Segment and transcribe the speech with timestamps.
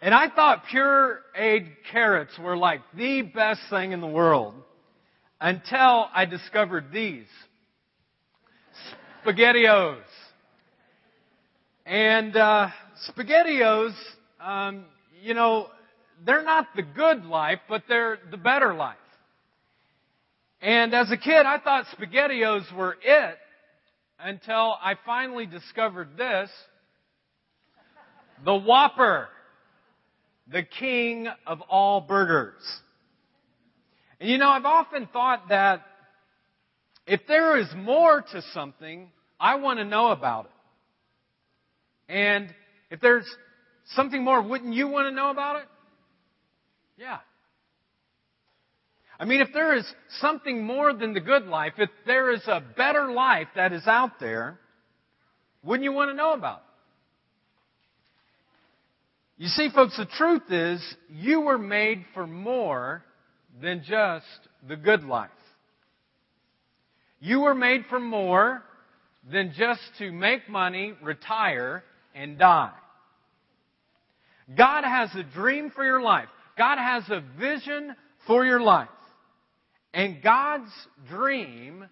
[0.00, 4.54] And I thought pureed carrots were like the best thing in the world
[5.40, 7.26] until I discovered these.
[9.24, 10.02] SpaghettiOs.
[11.84, 12.68] And uh,
[13.08, 13.94] SpaghettiOs,
[14.40, 14.84] um,
[15.20, 15.66] you know,
[16.24, 18.96] they're not the good life, but they're the better life.
[20.60, 23.38] And as a kid, I thought SpaghettiOs were it
[24.20, 26.50] until I finally discovered this.
[28.44, 29.28] The Whopper.
[30.50, 32.62] The king of all burgers.
[34.20, 35.82] And you know, I've often thought that
[37.06, 42.12] if there is more to something, I want to know about it.
[42.12, 42.54] And
[42.90, 43.26] if there's
[43.94, 45.68] something more, wouldn't you want to know about it?
[46.96, 47.18] Yeah.
[49.20, 49.84] I mean, if there is
[50.20, 54.20] something more than the good life, if there is a better life that is out
[54.20, 54.58] there,
[55.62, 56.67] wouldn't you want to know about it?
[59.38, 63.04] You see, folks, the truth is, you were made for more
[63.62, 64.26] than just
[64.68, 65.30] the good life.
[67.20, 68.64] You were made for more
[69.30, 71.84] than just to make money, retire,
[72.16, 72.72] and die.
[74.56, 76.28] God has a dream for your life.
[76.56, 77.94] God has a vision
[78.26, 78.88] for your life.
[79.94, 80.70] And God's
[81.08, 81.86] dream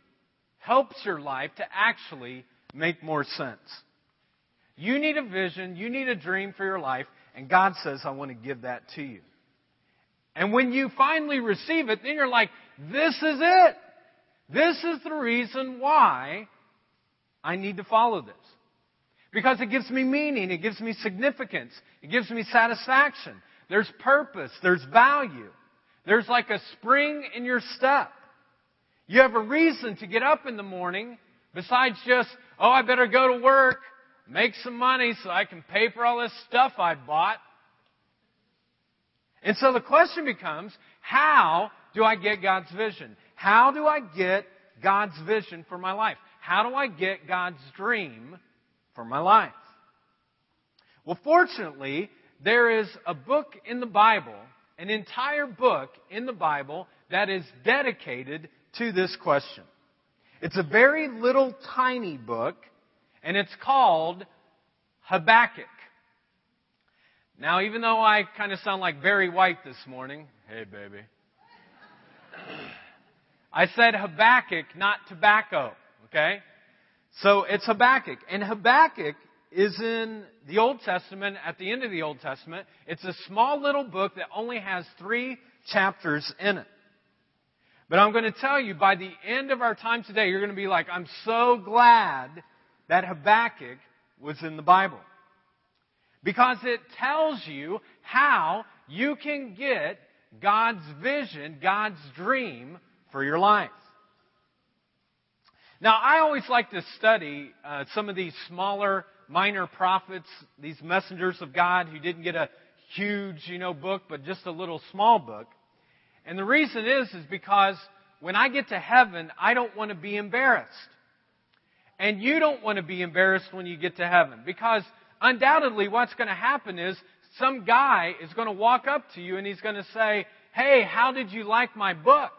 [0.59, 2.45] helps your life to actually
[2.75, 3.61] make more sense.
[4.77, 8.11] You need a vision, you need a dream for your life, and God says, I
[8.11, 9.21] want to give that to you.
[10.35, 13.77] And when you finally receive it, then you're like, this is it.
[14.53, 16.49] This is the reason why
[17.45, 18.35] I need to follow this.
[19.33, 23.35] Because it gives me meaning, it gives me significance, it gives me satisfaction.
[23.69, 25.51] There's purpose, there's value.
[26.07, 28.11] There's like a spring in your step.
[29.09, 31.19] You have a reason to get up in the morning
[31.55, 33.79] besides just, oh, I better go to work,
[34.29, 37.39] make some money so I can pay for all this stuff I bought.
[39.43, 43.17] And so the question becomes, how do I get God's vision?
[43.37, 44.45] How do I get
[44.83, 46.17] God's vision for my life?
[46.41, 48.39] How do I get God's dream
[48.95, 49.53] for my life?
[51.05, 52.11] Well, fortunately,
[52.43, 54.35] there is a book in the Bible,
[54.79, 58.49] an entire book in the Bible that is dedicated
[58.79, 59.65] to this question.
[60.43, 62.57] It's a very little tiny book,
[63.27, 64.25] and it's called
[65.01, 65.65] Habakkuk.
[67.39, 71.03] Now, even though I kind of sound like Barry White this morning, hey baby,
[73.53, 75.73] I said Habakkuk, not tobacco,
[76.07, 76.39] okay?
[77.21, 78.19] So it's Habakkuk.
[78.31, 79.17] And Habakkuk
[79.51, 82.67] is in the Old Testament, at the end of the Old Testament.
[82.87, 85.37] It's a small little book that only has three
[85.73, 86.67] chapters in it.
[87.89, 90.51] But I'm going to tell you, by the end of our time today, you're going
[90.51, 92.43] to be like, I'm so glad
[92.89, 93.79] that Habakkuk
[94.21, 95.01] was in the Bible.
[96.23, 99.99] Because it tells you how you can get
[100.41, 102.79] God's vision, God's dream
[103.13, 103.71] for your life.
[105.81, 111.37] Now, I always like to study uh, some of these smaller, minor prophets, these messengers
[111.41, 112.49] of God who didn't get a
[112.95, 115.47] huge, you know, book, but just a little small book.
[116.25, 117.77] And the reason is, is because
[118.21, 120.73] when I get to heaven, I don't want to be embarrassed.
[121.99, 124.83] And you don't want to be embarrassed when you get to heaven because
[125.21, 126.97] undoubtedly what's going to happen is
[127.39, 130.83] some guy is going to walk up to you and he's going to say, Hey,
[130.83, 132.33] how did you like my book?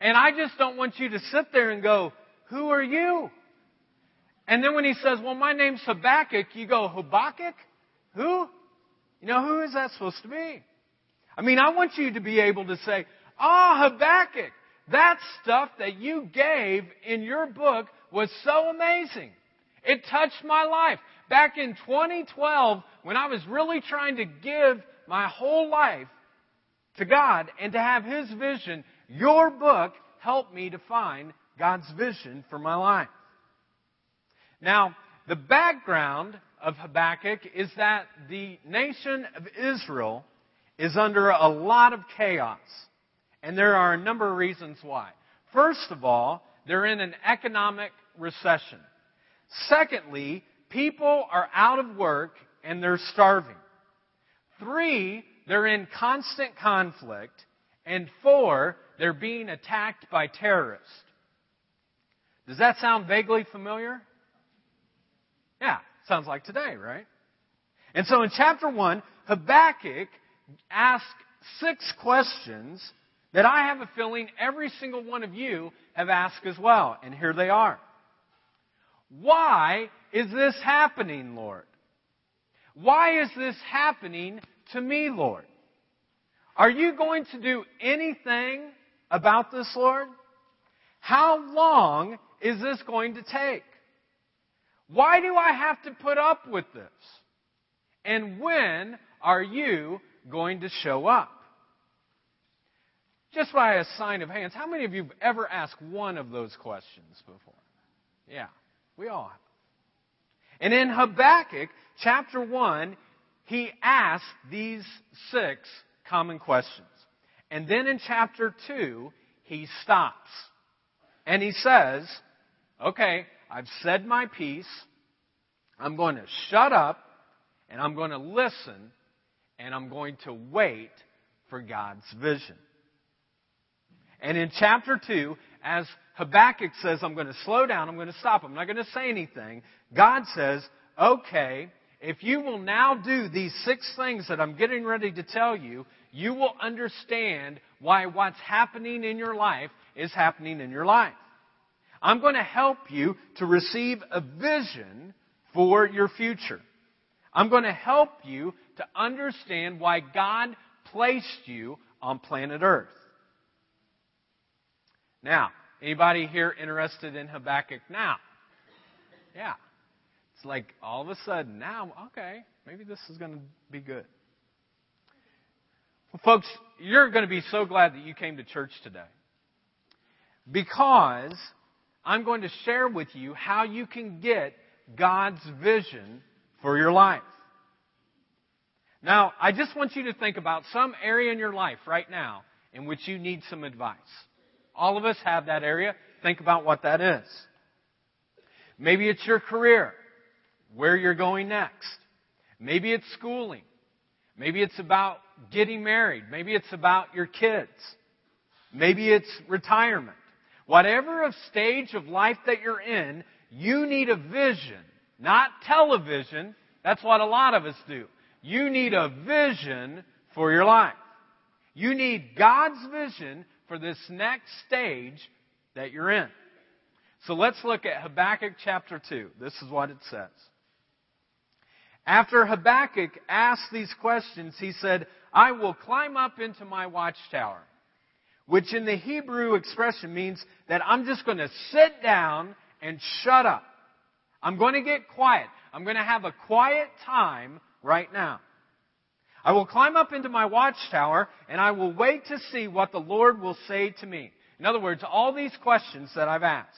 [0.00, 2.12] And I just don't want you to sit there and go,
[2.50, 3.30] Who are you?
[4.46, 7.54] And then when he says, Well, my name's Habakkuk, you go, Habakkuk?
[8.14, 8.48] Who?
[9.20, 10.62] You know, who is that supposed to be?
[11.36, 13.06] I mean, I want you to be able to say,
[13.38, 14.52] Ah, oh, Habakkuk,
[14.90, 19.30] that stuff that you gave in your book was so amazing.
[19.84, 20.98] It touched my life
[21.28, 26.08] back in 2012 when I was really trying to give my whole life
[26.98, 32.44] to God and to have His vision, your book helped me to find God's vision
[32.50, 33.08] for my life.
[34.60, 34.96] Now,
[35.28, 40.24] the background of Habakkuk is that the nation of Israel
[40.78, 42.58] is under a lot of chaos.
[43.42, 45.10] And there are a number of reasons why.
[45.52, 48.78] First of all, they're in an economic recession.
[49.68, 53.56] Secondly, people are out of work and they're starving.
[54.58, 57.44] Three, they're in constant conflict.
[57.86, 60.86] And four, they're being attacked by terrorists.
[62.46, 64.02] Does that sound vaguely familiar?
[65.60, 67.06] Yeah, sounds like today, right?
[67.94, 70.08] And so in chapter 1, Habakkuk
[70.70, 71.06] asks
[71.60, 72.82] six questions
[73.32, 76.96] that I have a feeling every single one of you have asked as well.
[77.02, 77.78] And here they are.
[79.10, 81.64] Why is this happening, Lord?
[82.74, 84.40] Why is this happening
[84.72, 85.44] to me, Lord?
[86.56, 88.70] Are you going to do anything
[89.10, 90.06] about this, Lord?
[91.00, 93.64] How long is this going to take?
[94.88, 96.84] Why do I have to put up with this?
[98.04, 100.00] And when are you
[100.30, 101.30] going to show up?
[103.34, 106.30] Just by a sign of hands, how many of you have ever asked one of
[106.30, 107.54] those questions before?
[108.28, 108.46] Yeah,
[108.96, 109.40] we all have.
[110.60, 111.68] And in Habakkuk
[112.02, 112.96] chapter 1,
[113.44, 114.84] he asks these
[115.30, 115.60] six
[116.08, 116.86] common questions.
[117.50, 119.12] And then in chapter 2,
[119.44, 120.28] he stops.
[121.26, 122.06] And he says,
[122.84, 124.68] okay, I've said my piece.
[125.78, 126.98] I'm going to shut up
[127.68, 128.92] and I'm going to listen
[129.58, 130.90] and I'm going to wait
[131.50, 132.56] for God's vision.
[134.20, 138.18] And in chapter 2, as Habakkuk says, I'm going to slow down, I'm going to
[138.18, 139.62] stop, I'm not going to say anything,
[139.94, 140.66] God says,
[141.00, 141.68] okay,
[142.00, 145.86] if you will now do these six things that I'm getting ready to tell you,
[146.12, 151.12] you will understand why what's happening in your life is happening in your life.
[152.00, 155.14] I'm going to help you to receive a vision
[155.54, 156.60] for your future.
[157.32, 160.56] I'm going to help you to understand why God
[160.92, 162.88] placed you on planet Earth.
[165.28, 165.50] Now,
[165.82, 168.16] anybody here interested in Habakkuk now?
[169.36, 169.52] Yeah.
[170.34, 173.40] It's like all of a sudden, now, okay, maybe this is going to
[173.70, 174.06] be good.
[176.14, 176.46] Well, folks,
[176.80, 179.04] you're going to be so glad that you came to church today.
[180.50, 181.34] Because
[182.06, 184.54] I'm going to share with you how you can get
[184.96, 186.22] God's vision
[186.62, 187.20] for your life.
[189.02, 192.44] Now, I just want you to think about some area in your life right now
[192.72, 193.98] in which you need some advice.
[194.78, 195.96] All of us have that area.
[196.22, 197.24] Think about what that is.
[198.78, 199.92] Maybe it's your career,
[200.74, 201.88] where you're going next.
[202.60, 203.62] Maybe it's schooling.
[204.38, 205.18] Maybe it's about
[205.50, 206.24] getting married.
[206.30, 207.70] Maybe it's about your kids.
[208.72, 210.16] Maybe it's retirement.
[210.66, 214.84] Whatever stage of life that you're in, you need a vision,
[215.18, 216.54] not television.
[216.84, 218.06] That's what a lot of us do.
[218.42, 220.04] You need a vision
[220.34, 220.94] for your life.
[221.74, 225.18] You need God's vision for this next stage
[225.76, 226.28] that you're in.
[227.26, 229.30] So let's look at Habakkuk chapter 2.
[229.40, 230.30] This is what it says.
[232.06, 237.60] After Habakkuk asked these questions, he said, I will climb up into my watchtower,
[238.46, 243.44] which in the Hebrew expression means that I'm just going to sit down and shut
[243.44, 243.64] up.
[244.42, 245.48] I'm going to get quiet.
[245.72, 248.40] I'm going to have a quiet time right now.
[249.44, 252.98] I will climb up into my watchtower and I will wait to see what the
[252.98, 254.32] Lord will say to me.
[254.58, 256.76] In other words, all these questions that I've asked.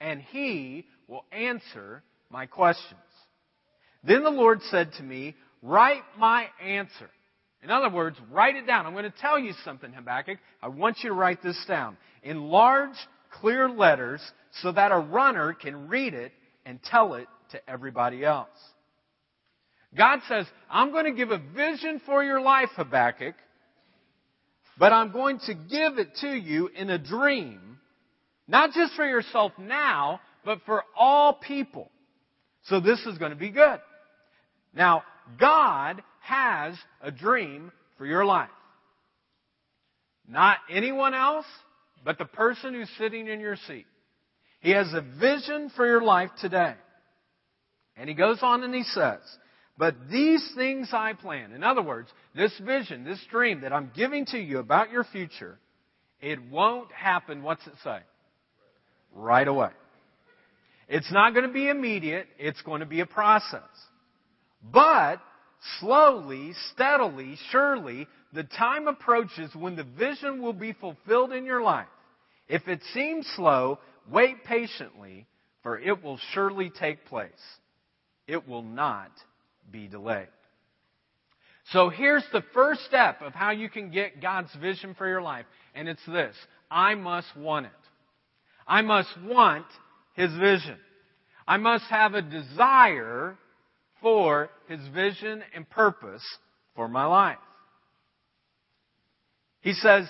[0.00, 3.00] And He will answer my questions.
[4.04, 7.08] Then the Lord said to me, write my answer.
[7.62, 8.86] In other words, write it down.
[8.86, 10.38] I'm going to tell you something, Habakkuk.
[10.60, 12.96] I want you to write this down in large,
[13.40, 14.20] clear letters
[14.62, 16.32] so that a runner can read it
[16.66, 18.48] and tell it to everybody else.
[19.96, 23.34] God says, I'm going to give a vision for your life, Habakkuk,
[24.78, 27.78] but I'm going to give it to you in a dream,
[28.48, 31.90] not just for yourself now, but for all people.
[32.64, 33.80] So this is going to be good.
[34.74, 35.02] Now,
[35.38, 38.48] God has a dream for your life.
[40.26, 41.46] Not anyone else,
[42.04, 43.86] but the person who's sitting in your seat.
[44.60, 46.74] He has a vision for your life today.
[47.96, 49.18] And he goes on and he says,
[49.78, 51.52] but these things I plan.
[51.52, 55.58] In other words, this vision, this dream that I'm giving to you about your future,
[56.20, 57.98] it won't happen, what's it say?
[59.14, 59.70] Right away.
[60.88, 63.62] It's not going to be immediate, it's going to be a process.
[64.62, 65.20] But
[65.80, 71.88] slowly, steadily, surely, the time approaches when the vision will be fulfilled in your life.
[72.48, 73.78] If it seems slow,
[74.10, 75.26] wait patiently,
[75.62, 77.30] for it will surely take place.
[78.26, 79.10] It will not
[79.70, 80.28] be delayed.
[81.70, 85.46] So here's the first step of how you can get God's vision for your life,
[85.74, 86.34] and it's this
[86.70, 87.72] I must want it.
[88.66, 89.66] I must want
[90.14, 90.76] His vision.
[91.46, 93.36] I must have a desire
[94.00, 96.22] for His vision and purpose
[96.74, 97.38] for my life.
[99.60, 100.08] He says,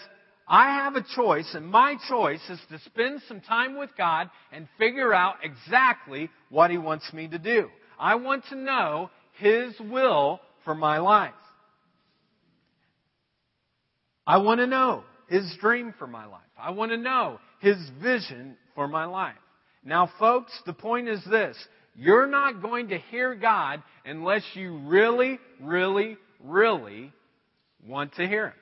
[0.49, 4.67] I have a choice, and my choice is to spend some time with God and
[4.79, 7.69] figure out exactly what He wants me to do.
[7.99, 11.33] I want to know his will for my life.
[14.27, 16.41] I want to know His dream for my life.
[16.59, 19.35] I want to know His vision for my life.
[19.85, 21.57] Now, folks, the point is this.
[21.97, 27.13] you're not going to hear God unless you really, really, really
[27.87, 28.55] want to hear Him.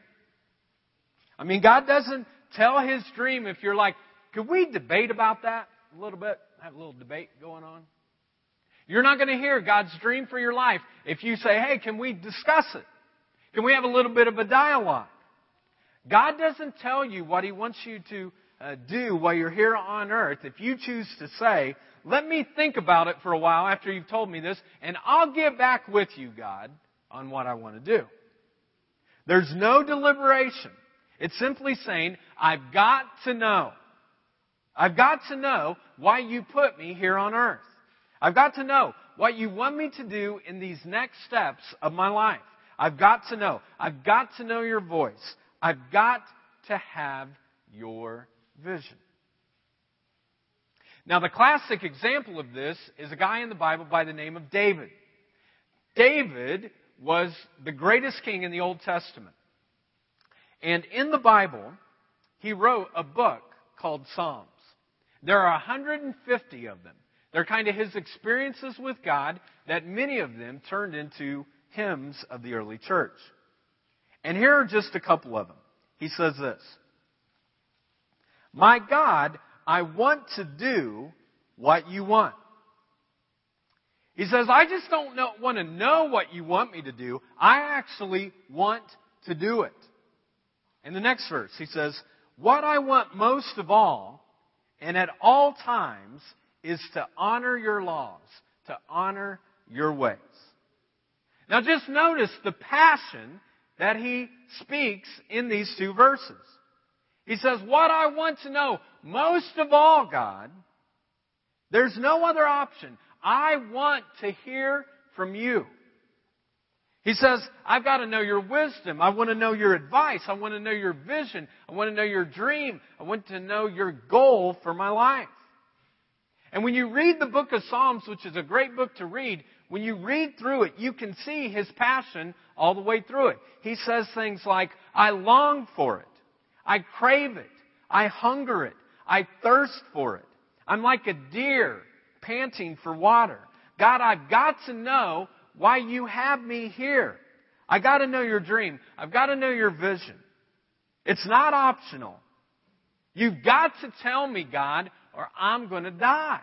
[1.39, 3.97] I mean, God doesn't tell His dream if you're like,
[4.33, 6.39] could we debate about that a little bit?
[6.63, 7.83] Have a little debate going on?
[8.91, 11.97] You're not going to hear God's dream for your life if you say, hey, can
[11.97, 12.85] we discuss it?
[13.55, 15.07] Can we have a little bit of a dialogue?
[16.09, 20.11] God doesn't tell you what He wants you to uh, do while you're here on
[20.11, 23.93] earth if you choose to say, let me think about it for a while after
[23.93, 26.73] you've told me this, and I'll get back with you, God,
[27.13, 28.05] on what I want to do.
[29.25, 30.73] There's no deliberation.
[31.21, 33.71] It's simply saying, I've got to know.
[34.75, 37.61] I've got to know why you put me here on earth.
[38.21, 41.93] I've got to know what you want me to do in these next steps of
[41.93, 42.41] my life.
[42.79, 43.61] I've got to know.
[43.79, 45.35] I've got to know your voice.
[45.61, 46.23] I've got
[46.69, 47.29] to have
[47.73, 48.29] your
[48.65, 48.97] vision.
[51.07, 54.37] Now, the classic example of this is a guy in the Bible by the name
[54.37, 54.91] of David.
[55.97, 56.71] David
[57.03, 57.33] was
[57.65, 59.35] the greatest king in the Old Testament.
[60.63, 61.73] And in the Bible,
[62.39, 63.43] he wrote a book
[63.79, 64.49] called Psalms.
[65.23, 66.95] There are 150 of them.
[67.33, 72.43] They're kind of his experiences with God that many of them turned into hymns of
[72.43, 73.17] the early church.
[74.25, 75.57] And here are just a couple of them.
[75.99, 76.61] He says this
[78.53, 81.13] My God, I want to do
[81.57, 82.35] what you want.
[84.15, 87.23] He says, I just don't know, want to know what you want me to do.
[87.39, 88.83] I actually want
[89.27, 89.73] to do it.
[90.85, 91.99] In the next verse, he says,
[92.37, 94.25] What I want most of all,
[94.81, 96.21] and at all times,
[96.63, 98.21] is to honor your laws,
[98.67, 100.19] to honor your ways.
[101.49, 103.41] Now just notice the passion
[103.79, 104.29] that he
[104.61, 106.37] speaks in these two verses.
[107.27, 110.51] He says, What I want to know most of all, God,
[111.71, 112.99] there's no other option.
[113.23, 114.85] I want to hear
[115.17, 115.67] from you.
[117.03, 119.01] He says, I've got to know your wisdom.
[119.01, 120.21] I want to know your advice.
[120.27, 121.49] I want to know your vision.
[121.69, 122.81] I want to know your dream.
[122.99, 125.29] I want to know your goal for my life.
[126.53, 129.45] And when you read the book of Psalms, which is a great book to read,
[129.69, 133.39] when you read through it, you can see his passion all the way through it.
[133.63, 136.07] He says things like, I long for it.
[136.67, 137.47] I crave it.
[137.89, 138.75] I hunger it.
[139.07, 140.25] I thirst for it.
[140.67, 141.83] I'm like a deer
[142.21, 143.39] panting for water.
[143.79, 147.17] God, I've got to know why you have me here.
[147.69, 148.81] I've got to know your dream.
[148.99, 150.17] I've got to know your vision.
[151.07, 152.17] It's not optional.
[153.15, 156.41] You've got to tell me, God, or I'm going to die.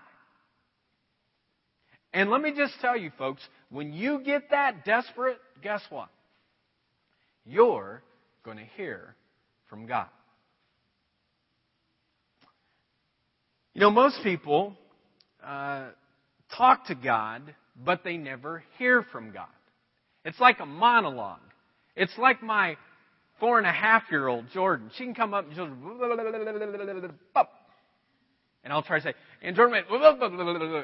[2.14, 6.10] And let me just tell you, folks, when you get that desperate, guess what?
[7.46, 8.02] You're
[8.44, 9.16] going to hear
[9.70, 10.08] from God.
[13.74, 14.76] You know, most people
[15.46, 15.90] uh,
[16.58, 17.54] talk to God,
[17.86, 19.46] but they never hear from God.
[20.26, 21.40] It's like a monologue.
[21.96, 22.78] It's like my
[23.40, 24.90] four and a half year old Jordan.
[24.98, 25.70] She can come up and just
[28.68, 29.88] and I'll try to say, went,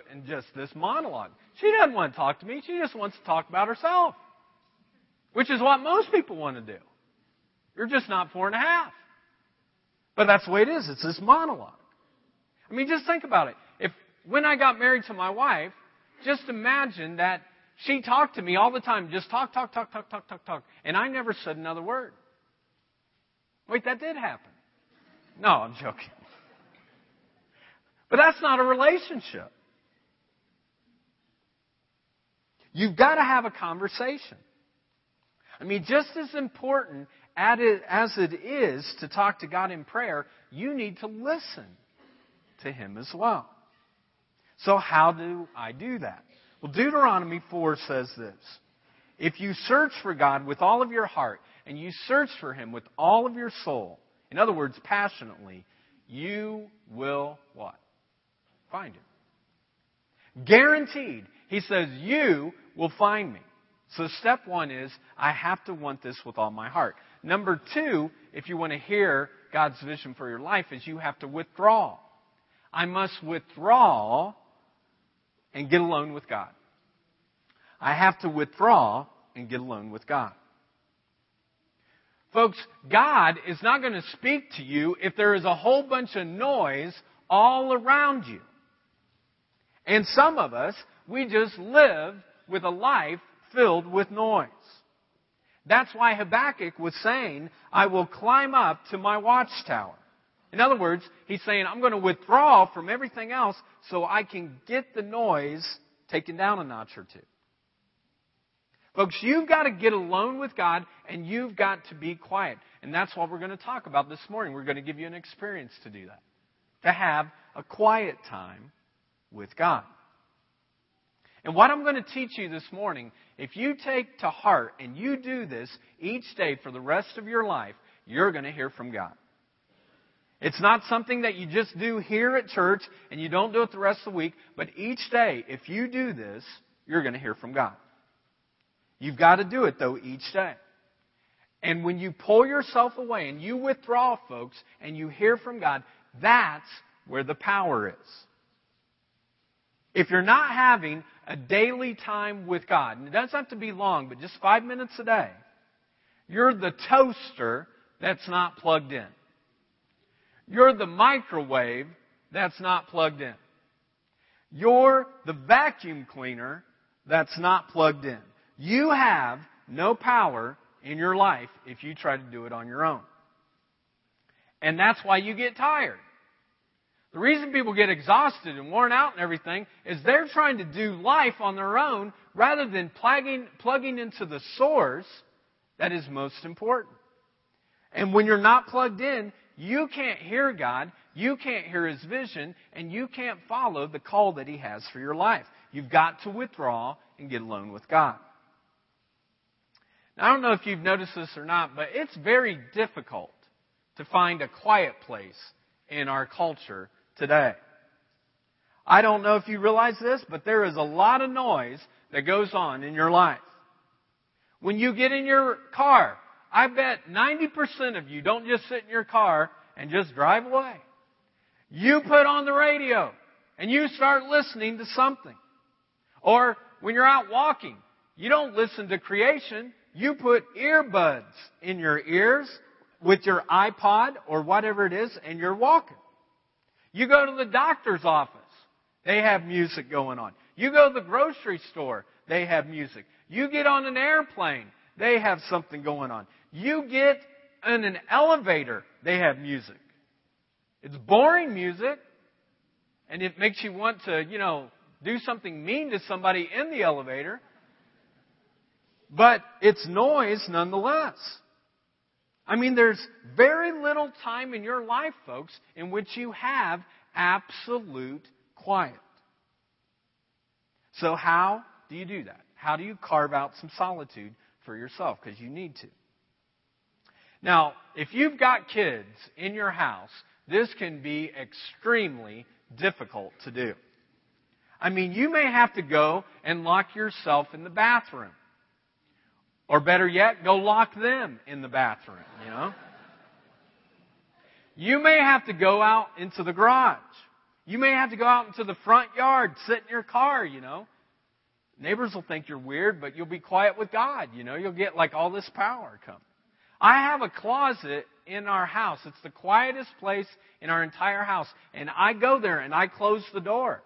[0.09, 1.31] and just this monologue.
[1.59, 2.61] She doesn't want to talk to me.
[2.65, 4.15] She just wants to talk about herself.
[5.33, 6.79] Which is what most people want to do.
[7.75, 8.93] You're just not four and a half.
[10.15, 10.87] But that's the way it is.
[10.87, 11.73] It's this monologue.
[12.71, 13.55] I mean, just think about it.
[13.81, 13.91] If,
[14.25, 15.73] when I got married to my wife,
[16.23, 17.41] just imagine that
[17.85, 19.09] she talked to me all the time.
[19.11, 20.63] Just talk, talk, talk, talk, talk, talk, talk.
[20.85, 22.13] And I never said another word.
[23.67, 24.51] Wait, that did happen.
[25.41, 26.07] No, I'm joking.
[28.13, 29.51] But that's not a relationship.
[32.71, 34.37] You've got to have a conversation.
[35.59, 37.57] I mean, just as important as
[38.17, 41.65] it is to talk to God in prayer, you need to listen
[42.61, 43.49] to Him as well.
[44.59, 46.23] So, how do I do that?
[46.61, 48.35] Well, Deuteronomy 4 says this
[49.17, 52.71] If you search for God with all of your heart, and you search for Him
[52.71, 55.65] with all of your soul, in other words, passionately,
[56.07, 57.73] you will what?
[58.73, 60.45] Find him.
[60.45, 61.25] Guaranteed.
[61.47, 63.39] He says, You will find me.
[63.95, 66.95] So step one is, I have to want this with all my heart.
[67.21, 71.19] Number two, if you want to hear God's vision for your life, is you have
[71.19, 71.99] to withdraw.
[72.73, 74.33] I must withdraw
[75.53, 76.49] and get alone with God.
[77.79, 80.31] I have to withdraw and get alone with God.
[82.33, 82.57] Folks,
[82.91, 86.25] God is not going to speak to you if there is a whole bunch of
[86.25, 86.95] noise
[87.29, 88.39] all around you.
[89.85, 90.75] And some of us,
[91.07, 92.15] we just live
[92.47, 93.19] with a life
[93.53, 94.47] filled with noise.
[95.65, 99.95] That's why Habakkuk was saying, I will climb up to my watchtower.
[100.51, 103.55] In other words, he's saying, I'm going to withdraw from everything else
[103.89, 105.65] so I can get the noise
[106.09, 107.19] taken down a notch or two.
[108.95, 112.59] Folks, you've got to get alone with God and you've got to be quiet.
[112.83, 114.53] And that's what we're going to talk about this morning.
[114.53, 116.21] We're going to give you an experience to do that.
[116.83, 118.71] To have a quiet time
[119.33, 119.83] with God.
[121.43, 124.95] And what I'm going to teach you this morning, if you take to heart and
[124.95, 127.75] you do this each day for the rest of your life,
[128.05, 129.11] you're going to hear from God.
[130.39, 133.71] It's not something that you just do here at church and you don't do it
[133.71, 136.43] the rest of the week, but each day, if you do this,
[136.85, 137.73] you're going to hear from God.
[138.99, 140.53] You've got to do it, though, each day.
[141.61, 145.83] And when you pull yourself away and you withdraw, folks, and you hear from God,
[146.21, 146.67] that's
[147.07, 148.09] where the power is.
[149.93, 153.71] If you're not having a daily time with God, and it doesn't have to be
[153.71, 155.29] long, but just five minutes a day,
[156.27, 157.67] you're the toaster
[158.01, 159.05] that's not plugged in.
[160.47, 161.87] You're the microwave
[162.31, 163.35] that's not plugged in.
[164.51, 166.63] You're the vacuum cleaner
[167.07, 168.19] that's not plugged in.
[168.57, 172.85] You have no power in your life if you try to do it on your
[172.85, 173.01] own.
[174.61, 175.99] And that's why you get tired.
[177.13, 180.95] The reason people get exhausted and worn out and everything is they're trying to do
[180.95, 185.05] life on their own rather than plugging, plugging into the source
[185.77, 186.95] that is most important.
[187.91, 192.55] And when you're not plugged in, you can't hear God, you can't hear His vision,
[192.73, 195.45] and you can't follow the call that He has for your life.
[195.71, 198.15] You've got to withdraw and get alone with God.
[200.17, 203.33] Now, I don't know if you've noticed this or not, but it's very difficult
[203.97, 205.37] to find a quiet place
[205.89, 207.53] in our culture today.
[208.85, 211.79] I don't know if you realize this, but there is a lot of noise
[212.11, 213.39] that goes on in your life.
[214.59, 216.17] When you get in your car,
[216.51, 220.75] I bet 90% of you don't just sit in your car and just drive away.
[221.69, 223.11] You put on the radio
[223.57, 225.35] and you start listening to something.
[226.21, 227.77] Or when you're out walking,
[228.15, 229.73] you don't listen to creation.
[229.93, 232.47] You put earbuds in your ears
[233.01, 235.97] with your iPod or whatever it is and you're walking.
[236.93, 238.39] You go to the doctor's office.
[239.05, 240.31] They have music going on.
[240.55, 242.05] You go to the grocery store.
[242.29, 243.05] They have music.
[243.27, 244.67] You get on an airplane.
[244.97, 246.27] They have something going on.
[246.51, 247.17] You get
[247.67, 248.83] in an elevator.
[249.03, 249.75] They have music.
[250.83, 251.99] It's boring music.
[253.09, 254.69] And it makes you want to, you know,
[255.03, 257.41] do something mean to somebody in the elevator.
[259.09, 261.15] But it's noise nonetheless.
[262.45, 262.99] I mean, there's
[263.35, 266.81] very little time in your life, folks, in which you have
[267.15, 268.95] absolute quiet.
[270.93, 272.41] So, how do you do that?
[272.55, 275.19] How do you carve out some solitude for yourself?
[275.23, 275.87] Because you need to.
[277.41, 280.11] Now, if you've got kids in your house,
[280.47, 282.45] this can be extremely
[282.77, 283.73] difficult to do.
[284.79, 288.31] I mean, you may have to go and lock yourself in the bathroom.
[289.67, 292.73] Or better yet, go lock them in the bathroom, you know?
[294.75, 296.97] You may have to go out into the garage.
[297.65, 300.61] You may have to go out into the front yard, sit in your car, you
[300.61, 300.87] know.
[301.79, 304.55] Neighbors will think you're weird, but you'll be quiet with God, you know.
[304.55, 306.21] You'll get like all this power come.
[306.81, 308.99] I have a closet in our house.
[309.05, 310.27] It's the quietest place
[310.61, 311.47] in our entire house.
[311.73, 313.81] And I go there and I close the door.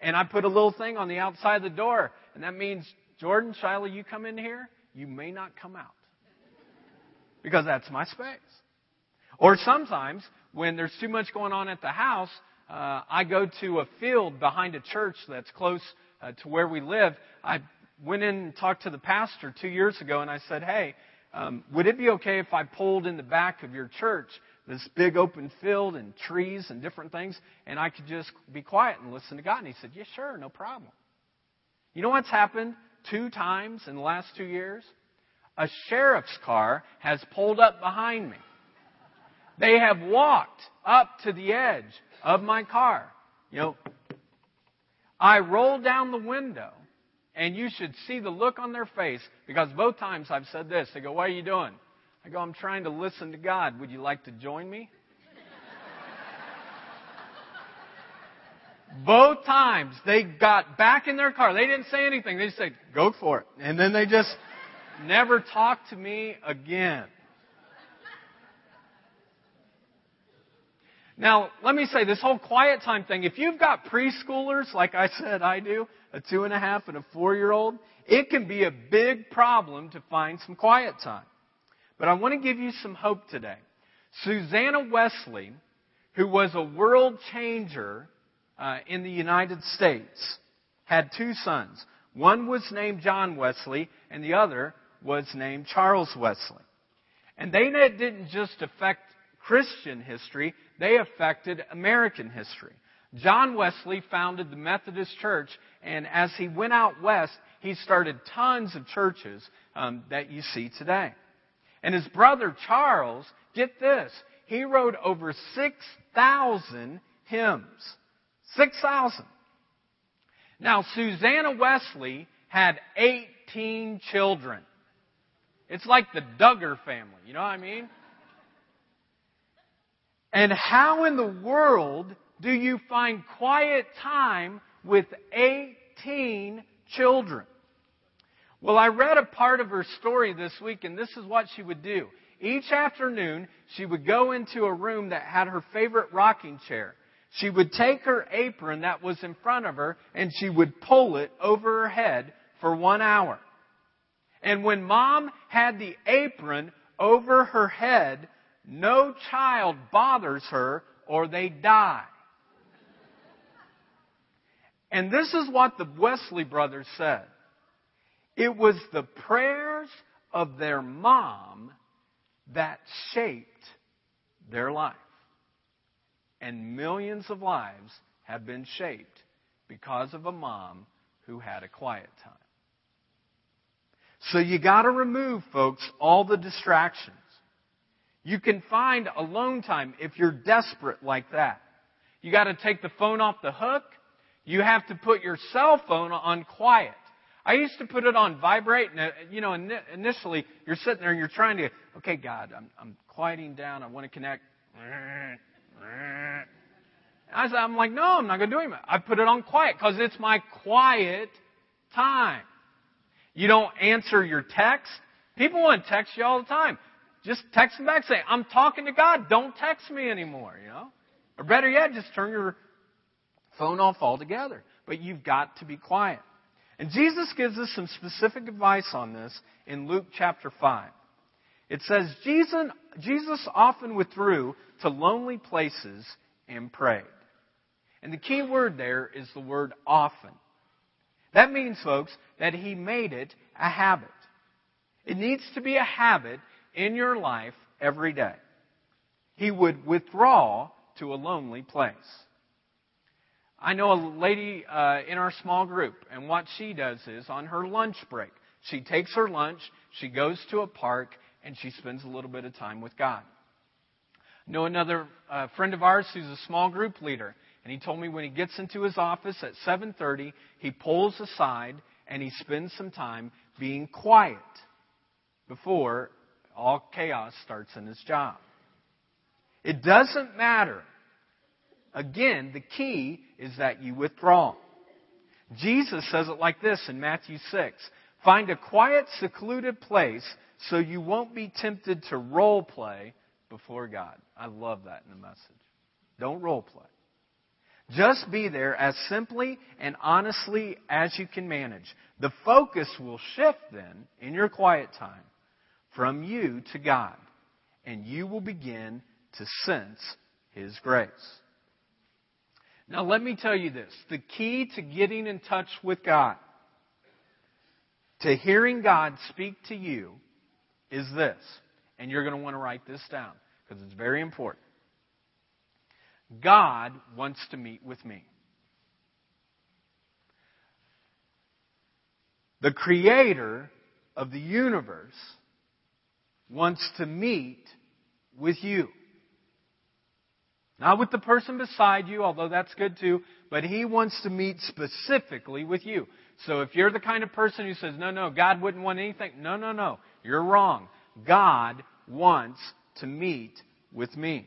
[0.00, 2.12] And I put a little thing on the outside of the door.
[2.34, 2.86] And that means,
[3.20, 5.94] Jordan, Shiloh, you come in here you may not come out.
[7.42, 8.38] Because that's my space.
[9.38, 12.30] Or sometimes, when there's too much going on at the house,
[12.70, 15.82] uh, I go to a field behind a church that's close
[16.22, 17.14] uh, to where we live.
[17.42, 17.60] I
[18.02, 20.94] went in and talked to the pastor two years ago, and I said, Hey,
[21.34, 24.28] um, would it be okay if I pulled in the back of your church
[24.66, 28.98] this big open field and trees and different things, and I could just be quiet
[29.02, 29.58] and listen to God?
[29.58, 30.92] And he said, Yeah, sure, no problem.
[31.92, 32.74] You know what's happened
[33.10, 34.84] two times in the last two years,
[35.56, 38.36] a sheriff's car has pulled up behind me.
[39.58, 41.84] They have walked up to the edge
[42.22, 43.10] of my car.
[43.50, 43.76] You know,
[45.20, 46.70] I roll down the window,
[47.36, 50.88] and you should see the look on their face because both times I've said this.
[50.92, 51.72] They go, What are you doing?
[52.24, 53.78] I go, I'm trying to listen to God.
[53.80, 54.90] Would you like to join me?
[59.04, 61.52] Both times they got back in their car.
[61.52, 62.38] They didn't say anything.
[62.38, 63.46] They just said, go for it.
[63.60, 64.34] And then they just
[65.04, 67.04] never talked to me again.
[71.16, 75.08] Now, let me say this whole quiet time thing, if you've got preschoolers, like I
[75.18, 77.76] said I do, a two and a half and a four year old,
[78.06, 81.24] it can be a big problem to find some quiet time.
[81.98, 83.56] But I want to give you some hope today.
[84.22, 85.52] Susanna Wesley,
[86.14, 88.08] who was a world changer
[88.58, 90.38] uh, in the United States.
[90.84, 91.84] had two sons.
[92.12, 96.62] One was named John Wesley, and the other was named Charles Wesley.
[97.36, 99.00] And they didn't just affect
[99.46, 102.72] Christian history, they affected American history.
[103.16, 105.50] John Wesley founded the Methodist Church,
[105.82, 109.42] and as he went out west, he started tons of churches
[109.76, 111.12] um, that you see today.
[111.82, 114.10] And his brother Charles, get this,
[114.46, 117.96] he wrote over 6,000 hymns.
[118.56, 119.24] 6,000.
[120.60, 124.60] Now, Susanna Wesley had 18 children.
[125.68, 127.88] It's like the Duggar family, you know what I mean?
[130.32, 136.62] And how in the world do you find quiet time with 18
[136.96, 137.46] children?
[138.60, 141.62] Well, I read a part of her story this week, and this is what she
[141.62, 142.08] would do.
[142.40, 146.94] Each afternoon, she would go into a room that had her favorite rocking chair.
[147.36, 151.16] She would take her apron that was in front of her and she would pull
[151.16, 153.40] it over her head for one hour.
[154.42, 158.28] And when mom had the apron over her head,
[158.64, 162.04] no child bothers her or they die.
[164.92, 167.24] And this is what the Wesley brothers said.
[168.36, 169.88] It was the prayers
[170.32, 171.72] of their mom
[172.54, 172.78] that
[173.12, 173.48] shaped
[174.52, 174.94] their life.
[176.44, 177.90] And millions of lives
[178.24, 179.22] have been shaped
[179.66, 180.84] because of a mom
[181.26, 182.34] who had a quiet time.
[184.30, 187.16] So you gotta remove, folks, all the distractions.
[188.24, 191.62] You can find alone time if you're desperate like that.
[192.20, 193.84] You gotta take the phone off the hook.
[194.44, 196.92] You have to put your cell phone on quiet.
[197.46, 199.54] I used to put it on vibrate, and uh, you know,
[199.94, 203.82] initially you're sitting there and you're trying to, okay, God, I'm, I'm quieting down.
[203.82, 204.42] I want to connect.
[207.34, 208.70] I said, I'm like, no, I'm not going to do it.
[208.86, 211.30] I put it on quiet because it's my quiet
[211.94, 212.42] time.
[213.34, 214.90] You don't answer your text.
[215.36, 216.78] People want to text you all the time.
[217.24, 219.28] Just text them back, say, I'm talking to God.
[219.28, 220.88] Don't text me anymore, you know?
[221.38, 222.56] Or better yet, just turn your
[223.58, 224.62] phone off altogether.
[224.86, 226.20] But you've got to be quiet.
[226.78, 230.90] And Jesus gives us some specific advice on this in Luke chapter 5.
[231.68, 232.66] It says, Jesus,
[233.00, 236.06] Jesus often withdrew to lonely places
[236.48, 237.04] and prayed.
[238.02, 240.30] And the key word there is the word often.
[241.32, 244.08] That means, folks, that he made it a habit.
[245.06, 246.40] It needs to be a habit
[246.74, 248.34] in your life every day.
[249.36, 251.94] He would withdraw to a lonely place.
[253.58, 257.46] I know a lady uh, in our small group, and what she does is on
[257.46, 258.30] her lunch break,
[258.70, 259.60] she takes her lunch,
[260.00, 261.10] she goes to a park,
[261.44, 263.22] and she spends a little bit of time with God.
[264.46, 268.00] I know another uh, friend of ours who's a small group leader, and he told
[268.00, 271.76] me when he gets into his office at 7:30, he pulls aside
[272.06, 274.38] and he spends some time being quiet
[275.48, 276.10] before
[276.56, 278.36] all chaos starts in his job.
[279.62, 280.82] It doesn't matter
[281.94, 284.56] Again, the key is that you withdraw.
[285.56, 287.74] Jesus says it like this in Matthew 6
[288.24, 290.24] Find a quiet, secluded place
[290.68, 293.14] so you won't be tempted to role play
[293.48, 294.16] before God.
[294.36, 295.38] I love that in the message.
[296.18, 296.84] Don't role play.
[297.90, 301.84] Just be there as simply and honestly as you can manage.
[302.18, 305.22] The focus will shift then in your quiet time
[305.94, 307.16] from you to God,
[307.84, 309.02] and you will begin
[309.38, 309.98] to sense
[310.52, 311.10] His grace.
[312.88, 316.36] Now, let me tell you this the key to getting in touch with God,
[318.22, 320.12] to hearing God speak to you,
[320.94, 321.36] is this.
[321.98, 323.32] And you're going to want to write this down
[323.66, 324.64] because it's very important.
[326.42, 328.24] God wants to meet with me.
[332.60, 333.70] The creator
[334.16, 335.14] of the universe
[336.48, 337.64] wants to meet
[338.38, 338.88] with you.
[340.78, 344.60] Not with the person beside you, although that's good too, but He wants to meet
[344.60, 346.06] specifically with you.
[346.46, 349.32] So if you're the kind of person who says, no, no, God wouldn't want anything,
[349.40, 350.88] no, no, no, you're wrong.
[351.26, 352.60] God wants
[352.96, 353.54] to meet
[353.92, 354.46] with me.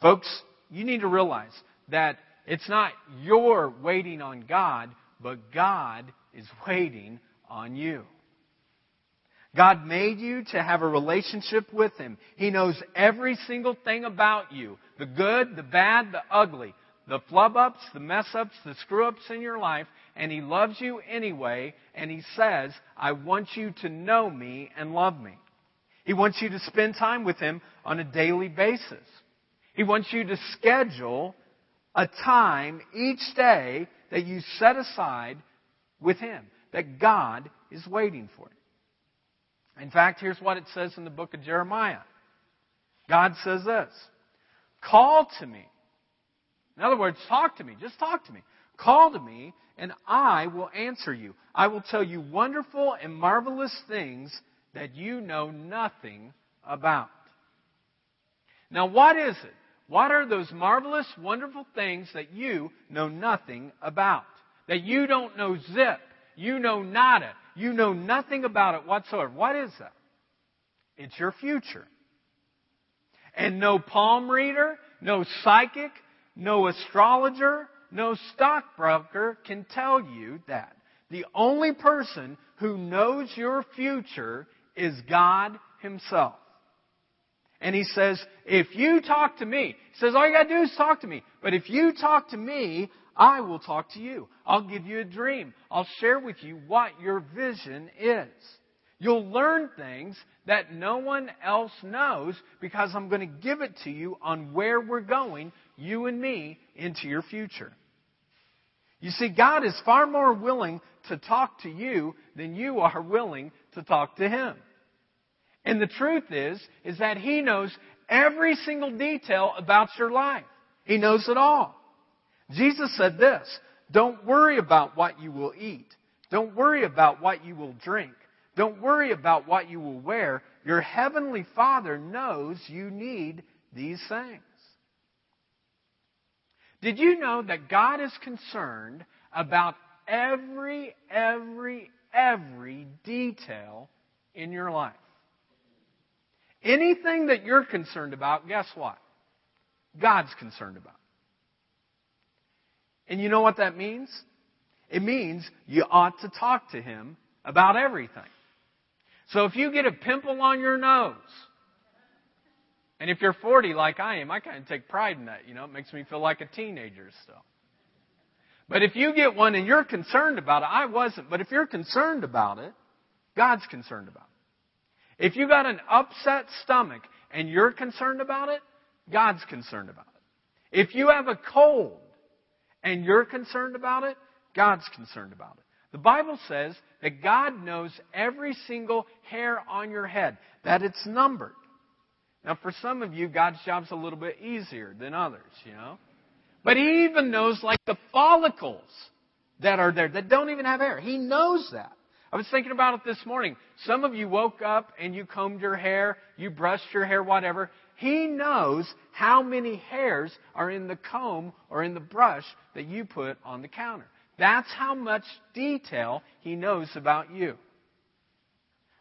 [0.00, 0.28] Folks,
[0.70, 1.52] you need to realize
[1.88, 4.90] that it's not your waiting on God,
[5.20, 8.04] but God is waiting on you.
[9.56, 12.18] God made you to have a relationship with Him.
[12.36, 14.78] He knows every single thing about you.
[14.98, 16.74] The good, the bad, the ugly.
[17.06, 19.86] The flub ups, the mess ups, the screw ups in your life.
[20.16, 21.74] And He loves you anyway.
[21.94, 25.32] And He says, I want you to know me and love me.
[26.04, 29.06] He wants you to spend time with Him on a daily basis.
[29.74, 31.34] He wants you to schedule
[31.94, 35.38] a time each day that you set aside
[36.00, 39.82] with Him, that God is waiting for you.
[39.82, 41.98] In fact, here's what it says in the book of Jeremiah.
[43.08, 43.90] God says this
[44.82, 45.66] Call to me.
[46.76, 47.76] In other words, talk to me.
[47.80, 48.42] Just talk to me.
[48.76, 51.34] Call to me, and I will answer you.
[51.54, 54.32] I will tell you wonderful and marvelous things
[54.74, 56.32] that you know nothing
[56.66, 57.10] about.
[58.70, 59.54] Now, what is it?
[59.86, 64.24] What are those marvelous, wonderful things that you know nothing about?
[64.66, 66.00] That you don't know zip.
[66.36, 67.32] You know nada.
[67.54, 69.30] You know nothing about it whatsoever.
[69.30, 69.92] What is that?
[70.96, 71.86] It's your future.
[73.36, 75.90] And no palm reader, no psychic,
[76.36, 80.76] no astrologer, no stockbroker can tell you that.
[81.10, 86.34] The only person who knows your future is God Himself.
[87.60, 90.74] And He says, if you talk to me, He says, all you gotta do is
[90.76, 91.22] talk to me.
[91.42, 94.28] But if you talk to me, I will talk to you.
[94.44, 95.54] I'll give you a dream.
[95.70, 98.28] I'll share with you what your vision is.
[98.98, 100.16] You'll learn things
[100.46, 104.80] that no one else knows because I'm going to give it to you on where
[104.80, 107.72] we're going, you and me, into your future.
[109.00, 113.52] You see, God is far more willing to talk to you than you are willing
[113.74, 114.56] to talk to Him.
[115.64, 117.70] And the truth is, is that He knows
[118.08, 120.44] every single detail about your life.
[120.84, 121.74] He knows it all.
[122.50, 123.46] Jesus said this,
[123.90, 125.86] don't worry about what you will eat.
[126.30, 128.12] Don't worry about what you will drink.
[128.56, 130.42] Don't worry about what you will wear.
[130.64, 133.42] Your heavenly Father knows you need
[133.74, 134.42] these things.
[136.84, 139.74] Did you know that God is concerned about
[140.06, 143.88] every, every, every detail
[144.34, 144.92] in your life?
[146.62, 148.98] Anything that you're concerned about, guess what?
[149.98, 150.92] God's concerned about.
[153.08, 154.10] And you know what that means?
[154.90, 157.16] It means you ought to talk to Him
[157.46, 158.22] about everything.
[159.30, 161.14] So if you get a pimple on your nose,
[163.00, 165.48] and if you're 40 like I am, I kind of take pride in that.
[165.48, 167.42] You know, it makes me feel like a teenager still.
[168.68, 171.66] But if you get one and you're concerned about it, I wasn't, but if you're
[171.66, 172.72] concerned about it,
[173.36, 174.24] God's concerned about
[175.18, 175.26] it.
[175.26, 178.60] If you got an upset stomach and you're concerned about it,
[179.12, 180.80] God's concerned about it.
[180.80, 181.98] If you have a cold
[182.82, 184.16] and you're concerned about it,
[184.54, 185.64] God's concerned about it.
[185.92, 191.52] The Bible says that God knows every single hair on your head, that it's numbered.
[192.44, 195.98] Now, for some of you, God's job's a little bit easier than others, you know.
[196.62, 198.82] But He even knows, like, the follicles
[199.60, 201.00] that are there that don't even have hair.
[201.00, 201.92] He knows that.
[202.32, 203.56] I was thinking about it this morning.
[203.84, 207.70] Some of you woke up and you combed your hair, you brushed your hair, whatever.
[207.96, 213.04] He knows how many hairs are in the comb or in the brush that you
[213.04, 214.06] put on the counter.
[214.36, 215.22] That's how much
[215.54, 217.56] detail He knows about you.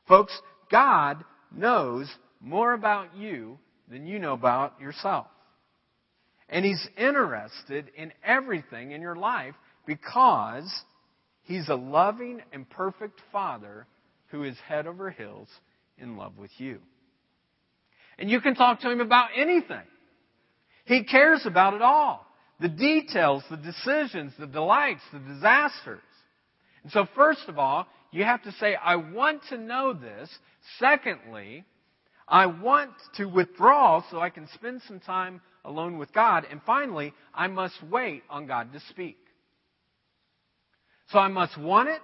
[0.08, 2.08] Folks, God knows
[2.44, 3.58] more about you
[3.90, 5.28] than you know about yourself.
[6.50, 9.56] And He's interested in everything in your life
[9.88, 10.70] because
[11.44, 13.88] He's a loving and perfect Father
[14.28, 15.48] who is head over heels
[15.98, 16.80] in love with you.
[18.20, 19.84] And you can talk to Him about anything.
[20.86, 22.28] He cares about it all.
[22.60, 26.02] The details, the decisions, the delights, the disasters.
[26.84, 30.30] And so first of all, you have to say, I want to know this.
[30.80, 31.66] Secondly,
[32.28, 36.46] I want to withdraw so I can spend some time alone with God.
[36.50, 39.18] And finally, I must wait on God to speak.
[41.10, 42.02] So I must want it,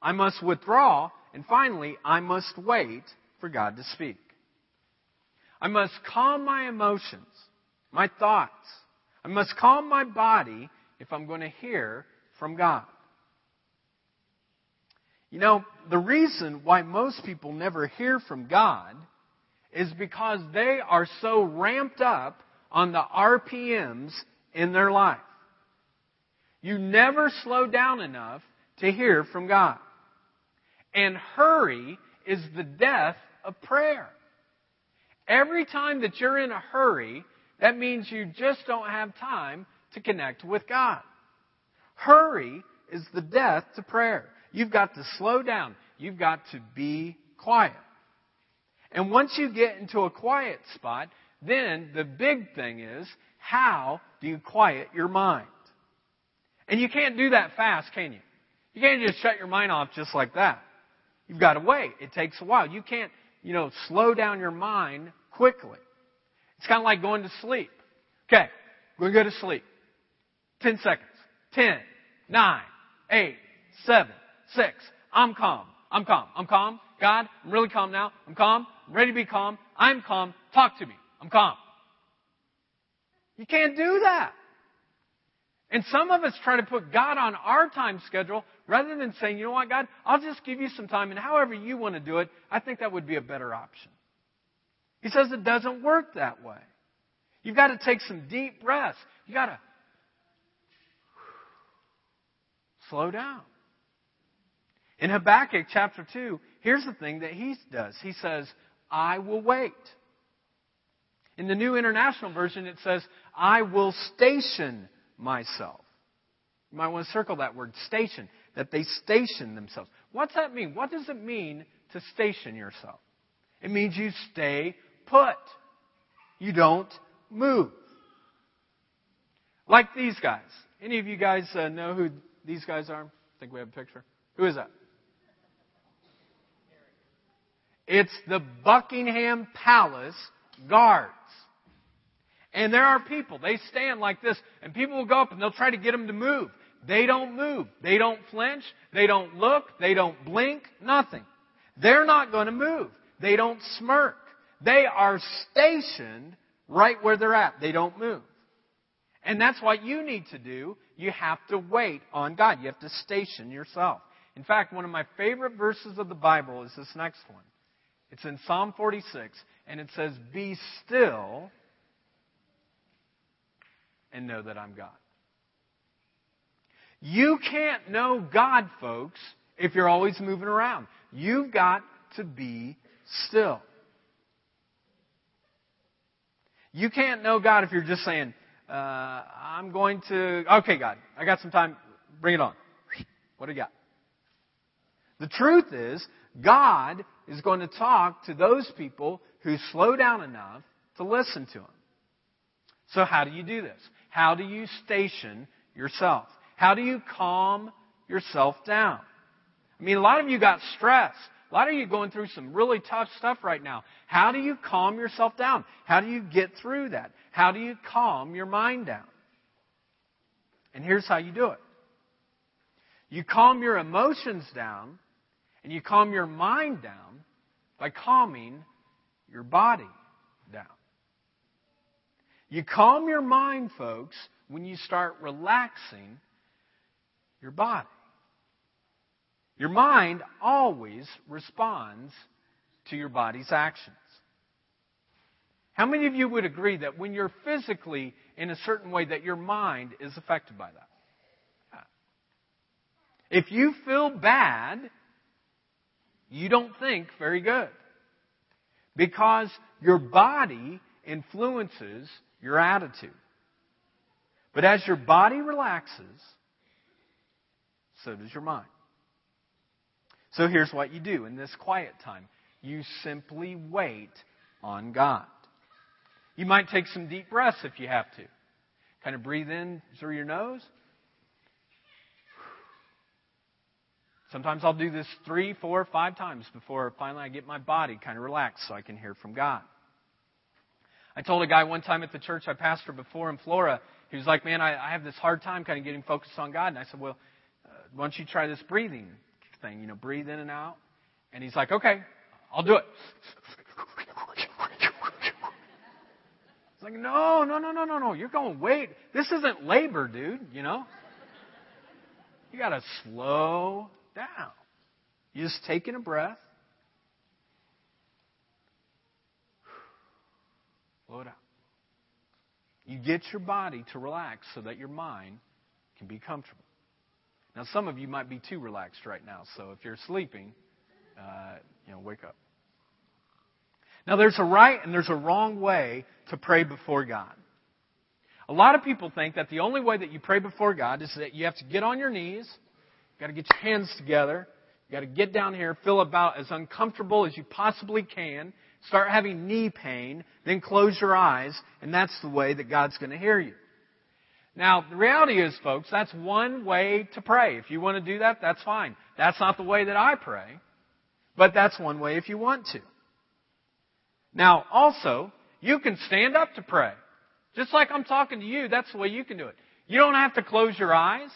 [0.00, 3.02] I must withdraw, and finally, I must wait
[3.40, 4.16] for God to speak.
[5.60, 7.26] I must calm my emotions,
[7.92, 8.52] my thoughts.
[9.24, 12.06] I must calm my body if I'm going to hear
[12.38, 12.84] from God.
[15.30, 18.96] You know, the reason why most people never hear from God
[19.72, 24.12] is because they are so ramped up on the RPMs
[24.54, 25.18] in their life.
[26.62, 28.42] You never slow down enough
[28.78, 29.78] to hear from God.
[30.94, 34.08] And hurry is the death of prayer.
[35.28, 37.24] Every time that you're in a hurry,
[37.60, 41.00] that means you just don't have time to connect with God.
[41.94, 44.26] Hurry is the death to prayer.
[44.52, 45.76] You've got to slow down.
[45.98, 47.72] You've got to be quiet.
[48.92, 51.08] And once you get into a quiet spot,
[51.42, 53.06] then the big thing is,
[53.38, 55.46] how do you quiet your mind?
[56.68, 58.20] And you can't do that fast, can you?
[58.74, 60.62] You can't just shut your mind off just like that.
[61.26, 61.92] You've got to wait.
[62.00, 62.68] It takes a while.
[62.68, 63.10] You can't,
[63.42, 65.78] you know, slow down your mind quickly.
[66.58, 67.70] It's kind of like going to sleep.
[68.28, 68.48] Okay,
[68.98, 69.64] we're going to go to sleep.
[70.60, 71.08] Ten seconds.
[71.52, 71.78] Ten,
[72.28, 72.62] nine,
[73.10, 73.36] eight,
[73.84, 74.12] seven,
[74.54, 74.74] six.
[75.12, 75.66] I'm calm.
[75.90, 76.28] I'm calm.
[76.36, 76.78] I'm calm.
[77.00, 78.12] God, I'm really calm now.
[78.28, 78.66] I'm calm.
[78.90, 79.58] Ready to be calm.
[79.76, 80.34] I'm calm.
[80.52, 80.94] Talk to me.
[81.20, 81.54] I'm calm.
[83.36, 84.32] You can't do that.
[85.70, 89.38] And some of us try to put God on our time schedule rather than saying,
[89.38, 92.00] you know what, God, I'll just give you some time and however you want to
[92.00, 93.90] do it, I think that would be a better option.
[95.00, 96.58] He says it doesn't work that way.
[97.42, 98.98] You've got to take some deep breaths.
[99.26, 99.58] You've got to
[102.90, 103.40] slow down.
[104.98, 107.94] In Habakkuk chapter 2, here's the thing that he does.
[108.02, 108.46] He says,
[108.90, 109.72] I will wait.
[111.36, 113.02] In the New International Version, it says,
[113.34, 115.80] I will station myself.
[116.70, 119.88] You might want to circle that word, station, that they station themselves.
[120.12, 120.74] What's that mean?
[120.74, 123.00] What does it mean to station yourself?
[123.62, 124.76] It means you stay
[125.06, 125.36] put.
[126.38, 126.92] You don't
[127.30, 127.70] move.
[129.68, 130.42] Like these guys.
[130.82, 132.10] Any of you guys uh, know who
[132.44, 133.04] these guys are?
[133.04, 134.04] I think we have a picture.
[134.36, 134.70] Who is that?
[137.92, 140.14] It's the Buckingham Palace
[140.68, 141.10] Guards.
[142.54, 145.50] And there are people, they stand like this, and people will go up and they'll
[145.50, 146.50] try to get them to move.
[146.86, 147.66] They don't move.
[147.82, 148.62] They don't flinch.
[148.92, 149.64] They don't look.
[149.80, 150.62] They don't blink.
[150.80, 151.24] Nothing.
[151.82, 152.90] They're not going to move.
[153.20, 154.16] They don't smirk.
[154.60, 156.36] They are stationed
[156.68, 157.54] right where they're at.
[157.60, 158.22] They don't move.
[159.24, 160.76] And that's what you need to do.
[160.96, 162.58] You have to wait on God.
[162.60, 164.00] You have to station yourself.
[164.36, 167.42] In fact, one of my favorite verses of the Bible is this next one.
[168.12, 171.50] It's in Psalm 46, and it says, Be still
[174.12, 174.90] and know that I'm God.
[177.00, 179.20] You can't know God, folks,
[179.56, 180.86] if you're always moving around.
[181.12, 181.82] You've got
[182.16, 182.76] to be
[183.28, 183.60] still.
[186.72, 188.34] You can't know God if you're just saying,
[188.68, 191.76] uh, I'm going to, okay, God, I got some time.
[192.20, 192.54] Bring it on.
[193.38, 193.72] What do you got?
[195.18, 196.06] The truth is,
[196.40, 200.62] God is going to talk to those people who slow down enough
[200.96, 201.74] to listen to Him.
[202.88, 203.78] So how do you do this?
[204.10, 206.26] How do you station yourself?
[206.56, 207.70] How do you calm
[208.08, 208.98] yourself down?
[209.78, 211.14] I mean, a lot of you got stress.
[211.50, 213.84] A lot of you going through some really tough stuff right now.
[214.06, 215.64] How do you calm yourself down?
[215.84, 217.12] How do you get through that?
[217.30, 219.06] How do you calm your mind down?
[220.74, 221.58] And here's how you do it.
[223.08, 224.98] You calm your emotions down
[225.62, 227.24] and you calm your mind down
[227.78, 228.64] by calming
[229.32, 229.88] your body
[230.52, 230.66] down.
[232.48, 234.16] You calm your mind, folks,
[234.48, 236.18] when you start relaxing
[237.40, 237.86] your body.
[239.56, 242.12] Your mind always responds
[242.88, 243.96] to your body's actions.
[245.74, 249.22] How many of you would agree that when you're physically in a certain way that
[249.22, 251.86] your mind is affected by that?
[253.30, 254.90] If you feel bad,
[256.30, 257.68] you don't think very good.
[258.96, 259.50] Because
[259.82, 262.08] your body influences
[262.40, 263.10] your attitude.
[264.54, 266.20] But as your body relaxes,
[268.04, 268.66] so does your mind.
[270.32, 272.28] So here's what you do in this quiet time
[272.62, 274.10] you simply wait
[274.62, 275.24] on God.
[276.36, 278.22] You might take some deep breaths if you have to.
[279.02, 280.62] Kind of breathe in through your nose.
[284.32, 288.16] Sometimes I'll do this three, four, five times before finally I get my body kind
[288.16, 289.62] of relaxed so I can hear from God.
[291.16, 294.16] I told a guy one time at the church I pastored before in Florida, he
[294.16, 296.68] was like, Man, I, I have this hard time kind of getting focused on God.
[296.68, 297.16] And I said, Well,
[297.66, 299.08] uh, why don't you try this breathing
[299.60, 299.80] thing?
[299.80, 300.76] You know, breathe in and out.
[301.32, 302.00] And he's like, Okay,
[302.52, 302.84] I'll do it.
[306.80, 308.14] It's like, no, no, no, no, no, no.
[308.14, 308.88] You're going, wait.
[309.12, 310.84] This isn't labor, dude, you know?
[312.52, 314.50] You got to slow down.
[315.32, 316.38] You just taking a breath.
[321.06, 321.32] Slow down.
[322.86, 325.38] You get your body to relax so that your mind
[325.98, 326.64] can be comfortable.
[327.54, 330.52] Now, some of you might be too relaxed right now, so if you're sleeping,
[331.18, 331.56] uh,
[331.86, 332.36] you know, wake up.
[334.06, 337.32] Now, there's a right and there's a wrong way to pray before God.
[338.48, 341.12] A lot of people think that the only way that you pray before God is
[341.16, 342.48] that you have to get on your knees,
[343.20, 344.48] you got to get your hands together,
[344.90, 348.52] You've got to get down here, feel about as uncomfortable as you possibly can,
[348.88, 353.10] start having knee pain, then close your eyes, and that's the way that God's going
[353.10, 353.52] to hear you.
[354.56, 357.56] Now, the reality is, folks, that's one way to pray.
[357.56, 358.96] If you want to do that, that's fine.
[359.16, 360.58] That's not the way that I pray,
[361.36, 362.80] but that's one way if you want to.
[364.34, 366.94] Now, also, you can stand up to pray.
[367.54, 369.54] Just like I'm talking to you, that's the way you can do it.
[369.86, 371.30] You don't have to close your eyes.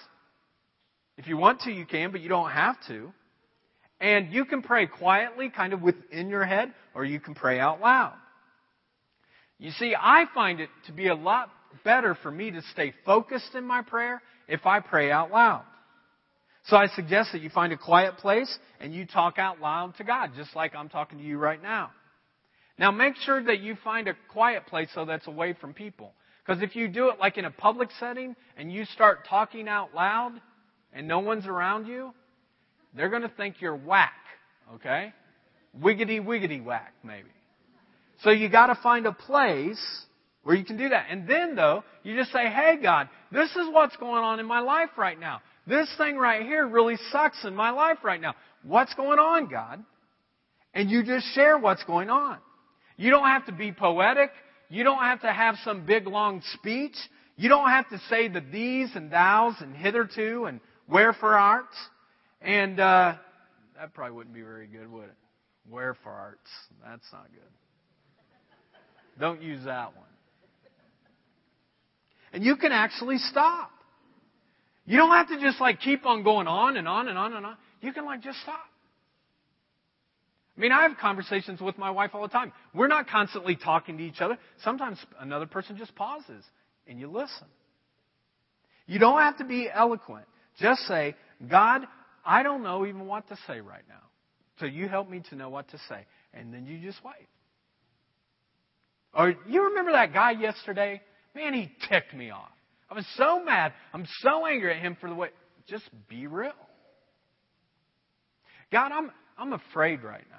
[1.17, 3.13] If you want to, you can, but you don't have to.
[4.01, 7.81] And you can pray quietly, kind of within your head, or you can pray out
[7.81, 8.15] loud.
[9.59, 11.51] You see, I find it to be a lot
[11.85, 15.63] better for me to stay focused in my prayer if I pray out loud.
[16.67, 20.05] So I suggest that you find a quiet place and you talk out loud to
[20.05, 21.91] God, just like I'm talking to you right now.
[22.79, 26.13] Now make sure that you find a quiet place so that's away from people.
[26.45, 29.95] Because if you do it like in a public setting and you start talking out
[29.95, 30.41] loud
[30.95, 32.15] and no one's around you,
[32.95, 34.13] they're going to think you're whack,
[34.75, 35.13] okay?
[35.79, 37.29] Wiggity wiggity whack, maybe.
[38.23, 39.83] So you got to find a place
[40.45, 41.07] where you can do that.
[41.11, 44.61] And then though, you just say, "Hey God, this is what's going on in my
[44.61, 45.41] life right now.
[45.67, 48.35] This thing right here really sucks in my life right now.
[48.63, 49.83] What's going on, God?"
[50.73, 52.39] And you just share what's going on.
[52.97, 54.31] You don't have to be poetic.
[54.69, 56.97] You don't have to have some big long speech.
[57.37, 61.77] You don't have to say the these and thous and hitherto and wherefore arts.
[62.41, 63.15] And uh,
[63.77, 65.15] that probably wouldn't be very good, would it?
[65.71, 66.51] Wherefore arts.
[66.85, 67.43] That's not good.
[69.19, 70.05] Don't use that one.
[72.33, 73.71] And you can actually stop.
[74.87, 77.47] You don't have to just like keep on going on and on and on and
[77.47, 77.57] on.
[77.81, 78.67] You can like just stop.
[80.57, 82.53] I mean, I have conversations with my wife all the time.
[82.75, 84.39] We're not constantly talking to each other.
[84.63, 86.45] Sometimes another person just pauses
[86.87, 87.47] and you listen.
[88.87, 90.27] You don't have to be eloquent.
[90.59, 91.15] Just say,
[91.51, 91.83] God,
[92.25, 94.03] I don't know even what to say right now.
[94.61, 96.07] So you help me to know what to say.
[96.33, 97.29] And then you just wait.
[99.13, 101.01] Or you remember that guy yesterday?
[101.35, 102.51] Man, he ticked me off.
[102.91, 103.73] I was so mad.
[103.93, 105.29] I'm so angry at him for the way.
[105.67, 106.53] Just be real.
[108.71, 110.39] God, I'm, I'm afraid right now.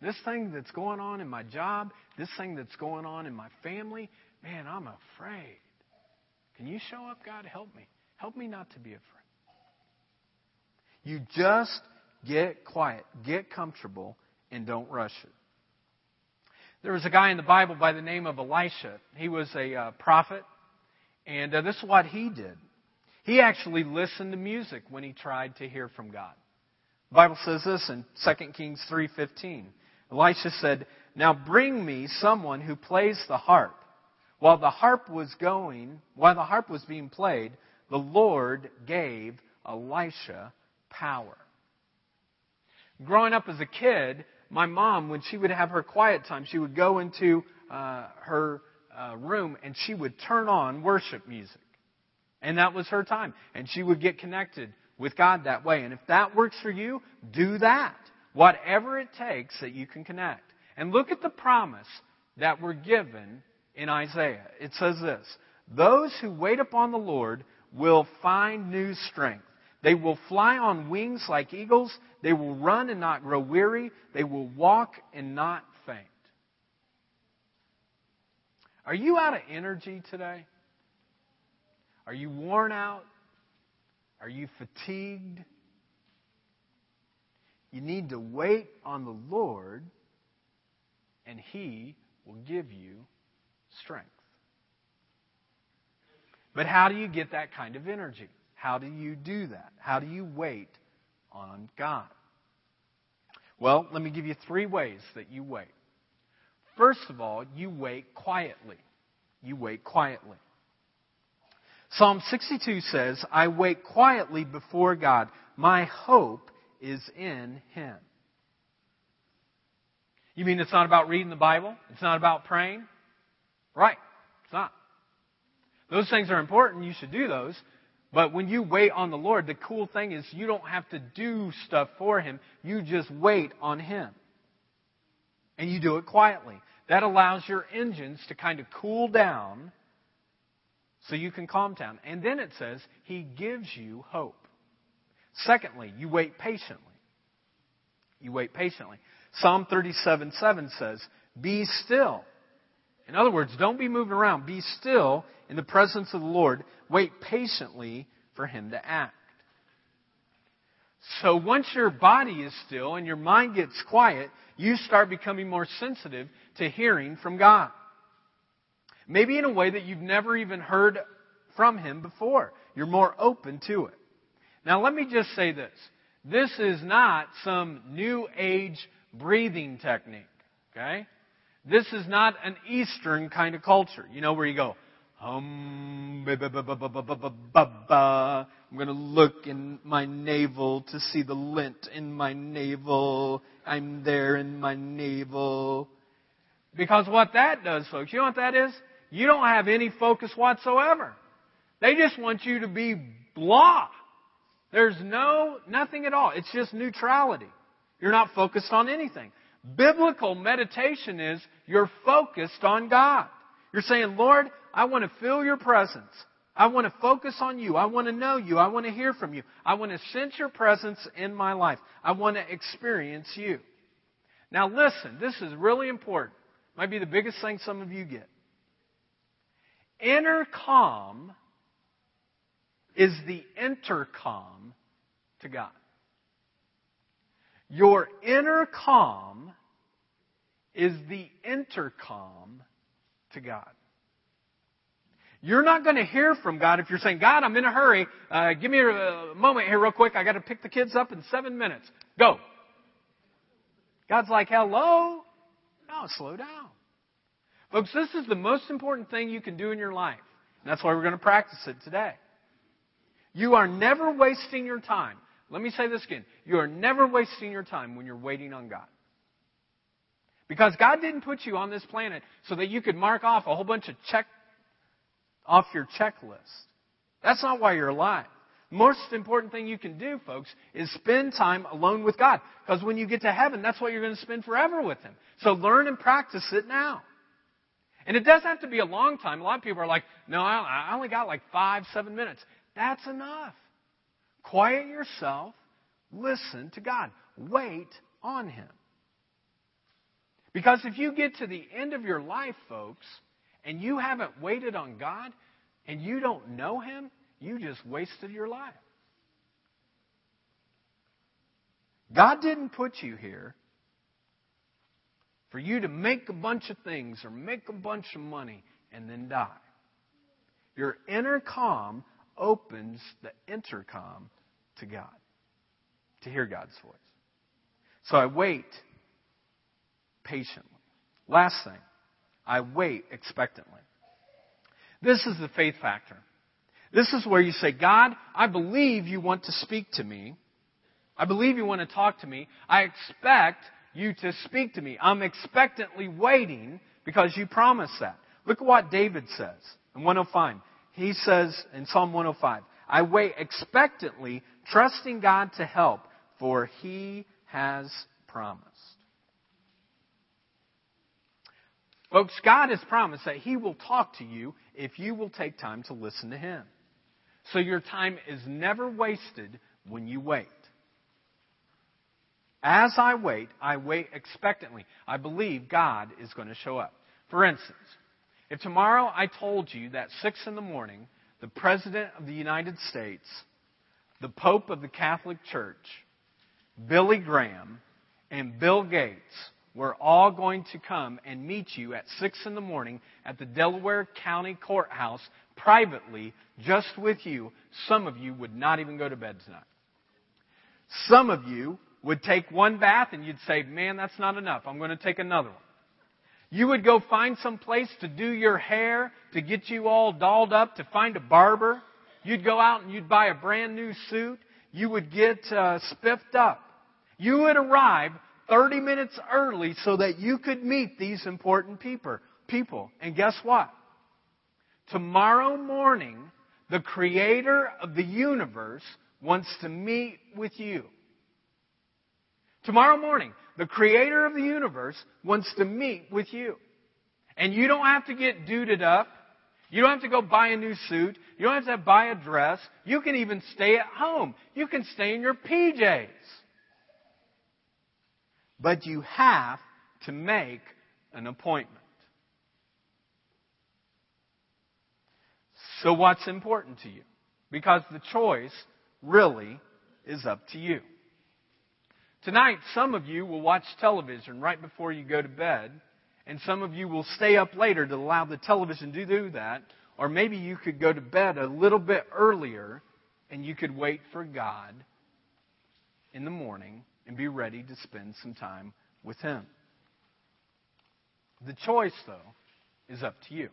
[0.00, 3.48] This thing that's going on in my job, this thing that's going on in my
[3.62, 4.10] family,
[4.42, 5.58] man, I'm afraid.
[6.56, 7.46] Can you show up, God?
[7.46, 7.86] Help me.
[8.22, 9.02] Help me not to be afraid.
[11.02, 11.80] You just
[12.24, 14.16] get quiet, get comfortable,
[14.52, 15.30] and don't rush it.
[16.84, 19.00] There was a guy in the Bible by the name of Elisha.
[19.16, 20.44] He was a uh, prophet,
[21.26, 22.56] and uh, this is what he did.
[23.24, 26.34] He actually listened to music when he tried to hear from God.
[27.10, 29.64] The Bible says this in 2 Kings 3:15.
[30.12, 33.74] Elisha said, "Now bring me someone who plays the harp."
[34.38, 37.52] While the harp was going, while the harp was being played,
[37.92, 39.34] the Lord gave
[39.68, 40.54] Elisha
[40.88, 41.36] power.
[43.04, 46.58] Growing up as a kid, my mom, when she would have her quiet time, she
[46.58, 48.62] would go into uh, her
[48.98, 51.60] uh, room and she would turn on worship music.
[52.40, 53.34] And that was her time.
[53.54, 55.82] And she would get connected with God that way.
[55.82, 57.96] And if that works for you, do that.
[58.32, 60.50] Whatever it takes that you can connect.
[60.78, 61.88] And look at the promise
[62.38, 63.42] that we're given
[63.74, 64.48] in Isaiah.
[64.58, 65.26] It says this
[65.68, 67.44] Those who wait upon the Lord
[67.76, 69.44] will find new strength.
[69.82, 71.92] They will fly on wings like eagles.
[72.22, 73.90] They will run and not grow weary.
[74.14, 75.98] They will walk and not faint.
[78.86, 80.46] Are you out of energy today?
[82.06, 83.04] Are you worn out?
[84.20, 85.44] Are you fatigued?
[87.72, 89.84] You need to wait on the Lord,
[91.26, 93.06] and He will give you
[93.82, 94.10] strength.
[96.54, 98.28] But how do you get that kind of energy?
[98.54, 99.72] How do you do that?
[99.78, 100.68] How do you wait
[101.32, 102.06] on God?
[103.58, 105.68] Well, let me give you three ways that you wait.
[106.76, 108.78] First of all, you wait quietly.
[109.42, 110.36] You wait quietly.
[111.92, 115.28] Psalm 62 says, I wait quietly before God.
[115.56, 116.50] My hope
[116.80, 117.96] is in Him.
[120.34, 121.74] You mean it's not about reading the Bible?
[121.92, 122.84] It's not about praying?
[123.74, 123.98] Right.
[124.44, 124.72] It's not.
[125.92, 126.84] Those things are important.
[126.84, 127.54] You should do those.
[128.14, 130.98] But when you wait on the Lord, the cool thing is you don't have to
[130.98, 132.40] do stuff for Him.
[132.64, 134.08] You just wait on Him.
[135.58, 136.56] And you do it quietly.
[136.88, 139.70] That allows your engines to kind of cool down
[141.08, 141.98] so you can calm down.
[142.04, 144.46] And then it says, He gives you hope.
[145.44, 146.84] Secondly, you wait patiently.
[148.18, 148.96] You wait patiently.
[149.34, 151.02] Psalm 37 7 says,
[151.38, 152.24] Be still.
[153.08, 154.46] In other words, don't be moving around.
[154.46, 156.64] Be still in the presence of the Lord.
[156.88, 159.14] Wait patiently for Him to act.
[161.20, 165.66] So once your body is still and your mind gets quiet, you start becoming more
[165.80, 166.28] sensitive
[166.58, 167.70] to hearing from God.
[169.08, 170.98] Maybe in a way that you've never even heard
[171.56, 172.52] from Him before.
[172.74, 173.94] You're more open to it.
[174.64, 175.72] Now let me just say this.
[176.24, 178.78] This is not some new age
[179.12, 180.22] breathing technique.
[180.70, 181.06] Okay?
[181.64, 184.74] This is not an Eastern kind of culture, you know, where you go,
[185.20, 191.88] um, ba, ba, ba, I'm going to look in my navel to see the lint
[191.94, 193.42] in my navel.
[193.64, 195.88] I'm there in my navel.
[196.76, 198.72] Because what that does, folks, you know what that is?
[199.10, 201.12] You don't have any focus whatsoever.
[201.80, 202.96] They just want you to be
[203.36, 203.88] blah.
[204.72, 206.32] There's no, nothing at all.
[206.34, 207.46] It's just neutrality.
[208.00, 209.30] You're not focused on anything.
[209.76, 213.28] Biblical meditation is you're focused on God.
[213.72, 216.12] You're saying, Lord, I want to feel your presence.
[216.54, 217.76] I want to focus on you.
[217.76, 218.58] I want to know you.
[218.58, 219.42] I want to hear from you.
[219.64, 221.78] I want to sense your presence in my life.
[222.04, 223.60] I want to experience you.
[224.50, 226.34] Now listen, this is really important.
[226.76, 228.28] Might be the biggest thing some of you get.
[230.00, 231.32] Inner calm
[232.96, 234.74] is the intercom
[235.40, 235.70] to God.
[237.72, 239.50] Your inner calm
[240.74, 242.62] is the intercom
[243.32, 243.70] to God.
[245.40, 248.06] You're not going to hear from God if you're saying, God, I'm in a hurry.
[248.30, 250.16] Uh, give me a moment here real quick.
[250.16, 251.90] I got to pick the kids up in seven minutes.
[252.18, 252.38] Go.
[254.06, 255.22] God's like, hello?
[255.88, 256.68] No, slow down.
[257.72, 260.20] Folks, this is the most important thing you can do in your life.
[260.62, 262.12] And that's why we're going to practice it today.
[263.32, 265.16] You are never wasting your time.
[265.52, 266.24] Let me say this again.
[266.46, 268.86] You are never wasting your time when you're waiting on God.
[270.48, 273.54] Because God didn't put you on this planet so that you could mark off a
[273.54, 274.26] whole bunch of check
[275.44, 276.38] off your checklist.
[277.22, 278.26] That's not why you're alive.
[278.70, 282.40] Most important thing you can do, folks, is spend time alone with God.
[282.66, 285.14] Because when you get to heaven, that's what you're going to spend forever with Him.
[285.40, 287.02] So learn and practice it now.
[288.06, 289.42] And it doesn't have to be a long time.
[289.42, 292.40] A lot of people are like, no, I only got like five, seven minutes.
[292.74, 293.52] That's enough.
[294.42, 295.54] Quiet yourself.
[296.12, 297.10] Listen to God.
[297.36, 297.88] Wait
[298.22, 298.68] on Him.
[300.52, 303.06] Because if you get to the end of your life, folks,
[303.64, 305.32] and you haven't waited on God
[305.86, 308.74] and you don't know Him, you just wasted your life.
[312.14, 313.54] God didn't put you here
[315.50, 318.62] for you to make a bunch of things or make a bunch of money
[318.92, 319.48] and then die.
[320.76, 322.04] Your inner calm
[322.36, 324.30] opens the intercom
[324.78, 325.08] to God,
[326.22, 326.94] to hear God's voice.
[328.04, 328.66] So I wait
[330.24, 330.70] patiently.
[331.28, 331.78] Last thing,
[332.46, 333.80] I wait expectantly.
[335.00, 336.16] This is the faith factor.
[336.92, 340.36] This is where you say, God, I believe you want to speak to me.
[341.16, 342.48] I believe you want to talk to me.
[342.68, 343.64] I expect
[343.94, 344.98] you to speak to me.
[345.00, 348.18] I'm expectantly waiting because you promised that.
[348.46, 349.60] Look at what David says
[349.94, 350.56] in 105.
[350.92, 356.00] He says in Psalm 105, I wait expectantly, trusting God to help,
[356.38, 357.90] for he has
[358.28, 358.68] promised.
[362.12, 365.82] Folks, God has promised that He will talk to you if you will take time
[365.84, 366.62] to listen to Him.
[367.52, 370.46] So your time is never wasted when you wait.
[372.62, 374.84] As I wait, I wait expectantly.
[375.08, 376.92] I believe God is going to show up.
[377.30, 377.78] For instance,
[378.52, 381.08] if tomorrow I told you that 6 in the morning,
[381.40, 383.24] the President of the United States,
[384.20, 385.76] the Pope of the Catholic Church,
[386.88, 387.80] Billy Graham,
[388.30, 392.60] and Bill Gates we're all going to come and meet you at 6 in the
[392.60, 395.22] morning at the Delaware County Courthouse
[395.56, 397.52] privately, just with you.
[397.88, 399.62] Some of you would not even go to bed tonight.
[401.06, 404.62] Some of you would take one bath and you'd say, man, that's not enough.
[404.66, 405.58] I'm going to take another one.
[406.52, 410.52] You would go find some place to do your hair, to get you all dolled
[410.52, 411.80] up, to find a barber.
[412.24, 414.38] You'd go out and you'd buy a brand new suit.
[414.70, 416.60] You would get uh, spiffed up.
[417.16, 418.12] You would arrive
[418.50, 422.90] 30 minutes early so that you could meet these important people.
[423.00, 423.70] And guess what?
[424.90, 426.18] Tomorrow morning,
[426.68, 428.82] the creator of the universe
[429.22, 430.84] wants to meet with you.
[432.64, 436.56] Tomorrow morning, the creator of the universe wants to meet with you.
[437.36, 439.08] And you don't have to get duded up.
[439.70, 441.16] You don't have to go buy a new suit.
[441.38, 442.58] You don't have to buy a dress.
[442.84, 444.34] You can even stay at home.
[444.54, 446.08] You can stay in your PJs.
[448.60, 449.58] But you have
[450.04, 450.60] to make
[451.14, 451.78] an appointment.
[455.82, 457.02] So, what's important to you?
[457.50, 458.52] Because the choice
[459.02, 459.58] really
[460.06, 460.80] is up to you.
[462.24, 465.72] Tonight, some of you will watch television right before you go to bed,
[466.24, 469.62] and some of you will stay up later to allow the television to do that,
[469.98, 472.80] or maybe you could go to bed a little bit earlier
[473.30, 474.72] and you could wait for God
[476.12, 479.44] in the morning and be ready to spend some time with Him.
[481.44, 482.34] The choice, though,
[482.88, 483.48] is up to you.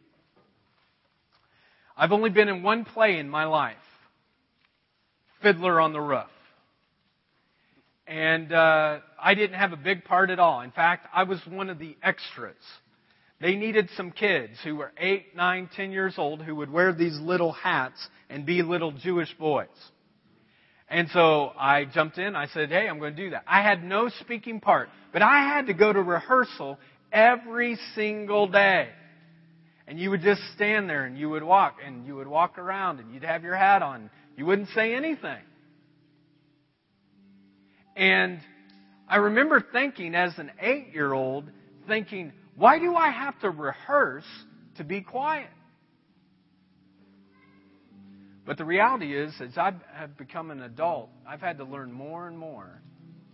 [1.98, 3.78] I've only been in one play in my life
[5.42, 6.28] Fiddler on the Roof.
[8.10, 10.62] And uh, I didn't have a big part at all.
[10.62, 12.56] In fact, I was one of the extras.
[13.40, 17.18] They needed some kids who were eight, nine, ten years old who would wear these
[17.20, 19.68] little hats and be little Jewish boys.
[20.90, 22.36] And so I jumped in.
[22.36, 23.44] I said, Hey, I'm going to do that.
[23.46, 26.80] I had no speaking part, but I had to go to rehearsal
[27.12, 28.90] every single day.
[29.88, 33.00] And you would just stand there and you would walk and you would walk around
[33.00, 34.10] and you'd have your hat on.
[34.36, 35.42] You wouldn't say anything.
[38.00, 38.40] And
[39.10, 41.52] I remember thinking as an eight year old,
[41.86, 44.24] thinking, why do I have to rehearse
[44.78, 45.50] to be quiet?
[48.46, 52.26] But the reality is, as I have become an adult, I've had to learn more
[52.30, 52.82] and more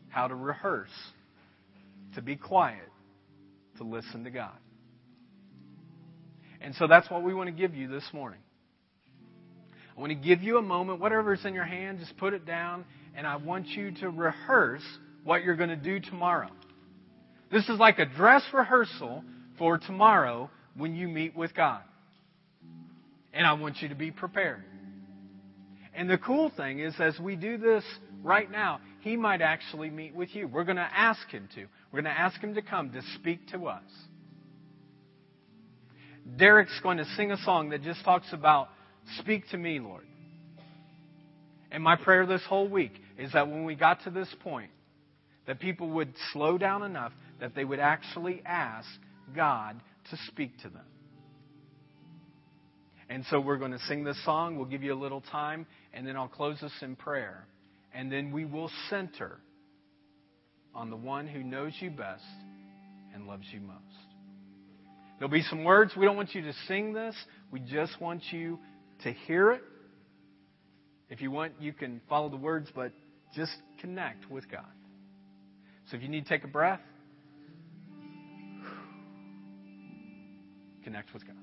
[0.10, 0.90] how to rehearse,
[2.16, 2.90] to be quiet,
[3.78, 4.58] to listen to God.
[6.60, 8.40] And so that's what we want to give you this morning.
[9.96, 12.84] I want to give you a moment, whatever's in your hand, just put it down,
[13.16, 14.84] and I want you to rehearse
[15.24, 16.50] what you're going to do tomorrow.
[17.52, 19.24] This is like a dress rehearsal
[19.58, 21.82] for tomorrow when you meet with God.
[23.34, 24.64] And I want you to be prepared.
[25.94, 27.84] And the cool thing is, as we do this
[28.24, 30.48] right now, He might actually meet with you.
[30.48, 31.66] We're going to ask Him to.
[31.92, 33.84] We're going to ask Him to come to speak to us.
[36.38, 38.70] Derek's going to sing a song that just talks about,
[39.20, 40.04] Speak to me, Lord.
[41.72, 44.72] And my prayer this whole week is that when we got to this point,
[45.48, 48.88] that people would slow down enough that they would actually ask
[49.36, 50.86] God to speak to them.
[53.10, 54.58] And so we're going to sing this song.
[54.58, 57.46] We'll give you a little time, and then I'll close us in prayer.
[57.94, 59.38] And then we will center
[60.74, 62.24] on the one who knows you best
[63.14, 63.82] and loves you most.
[65.18, 65.94] There'll be some words.
[65.96, 67.16] We don't want you to sing this.
[67.52, 68.60] We just want you
[69.04, 69.62] to hear it.
[71.10, 72.92] If you want, you can follow the words, but
[73.36, 74.64] just connect with God.
[75.90, 76.82] So if you need to take a breath,
[80.84, 81.36] connect with God.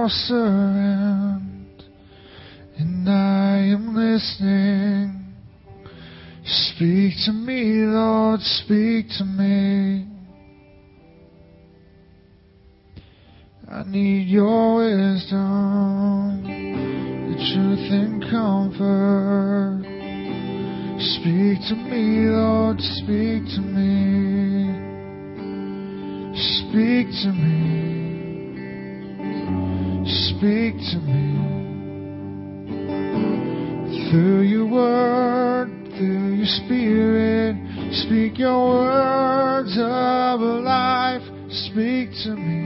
[0.00, 1.82] Your servant,
[2.78, 5.34] and I am listening.
[6.42, 10.06] Speak to me, Lord, speak to me.
[13.70, 19.82] I need your wisdom, the truth and comfort.
[20.98, 24.70] Speak to me, Lord, speak to me.
[26.32, 28.09] Speak to me.
[30.40, 31.20] Speak to me
[34.10, 35.68] through your word,
[35.98, 37.56] through your spirit.
[37.92, 41.20] Speak your words of life.
[41.50, 42.64] Speak to me.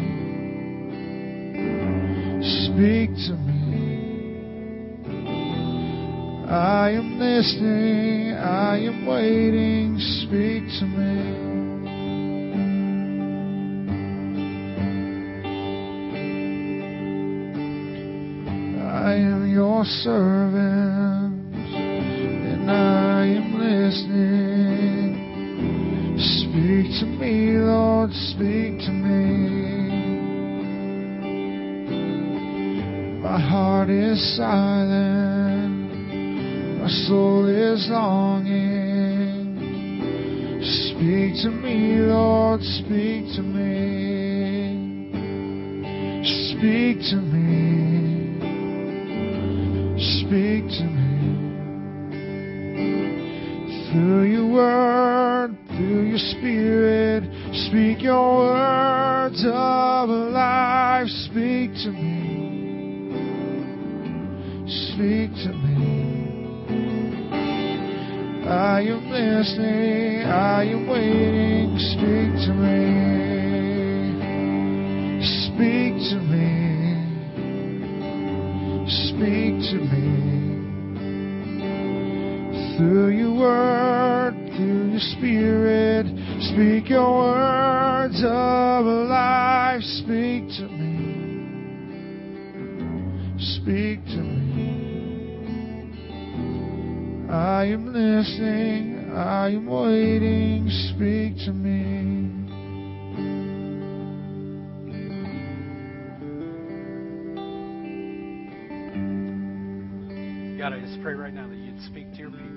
[2.62, 3.50] Speak to me.
[6.48, 8.34] I am listening.
[8.34, 9.98] I am waiting.
[9.98, 11.43] Speak to me.
[19.84, 25.14] Servant, and I am listening.
[26.18, 29.54] Speak to me, Lord, speak to me.
[33.22, 35.90] My heart is silent,
[36.80, 38.84] my soul is longing.
[40.62, 43.74] Speak to me, Lord, speak to me.
[46.24, 47.23] Speak to me.
[56.14, 57.24] Your spirit.
[57.66, 61.08] Speak your words of life.
[61.26, 63.10] Speak to me.
[64.94, 65.74] Speak to me.
[68.46, 70.22] I am listening.
[70.22, 71.78] I am waiting.
[71.78, 72.78] Speak to me.
[75.46, 76.50] Speak to me.
[78.86, 80.04] Speak to me
[82.76, 83.93] through your word,
[84.32, 86.06] through your spirit.
[86.52, 89.82] Speak your words of life.
[89.82, 91.04] Speak to me.
[93.38, 94.44] Speak to me.
[97.30, 99.10] I am listening.
[99.12, 100.68] I am waiting.
[100.94, 101.74] Speak to me.
[110.58, 112.53] God, I just pray right now that you'd speak to your people.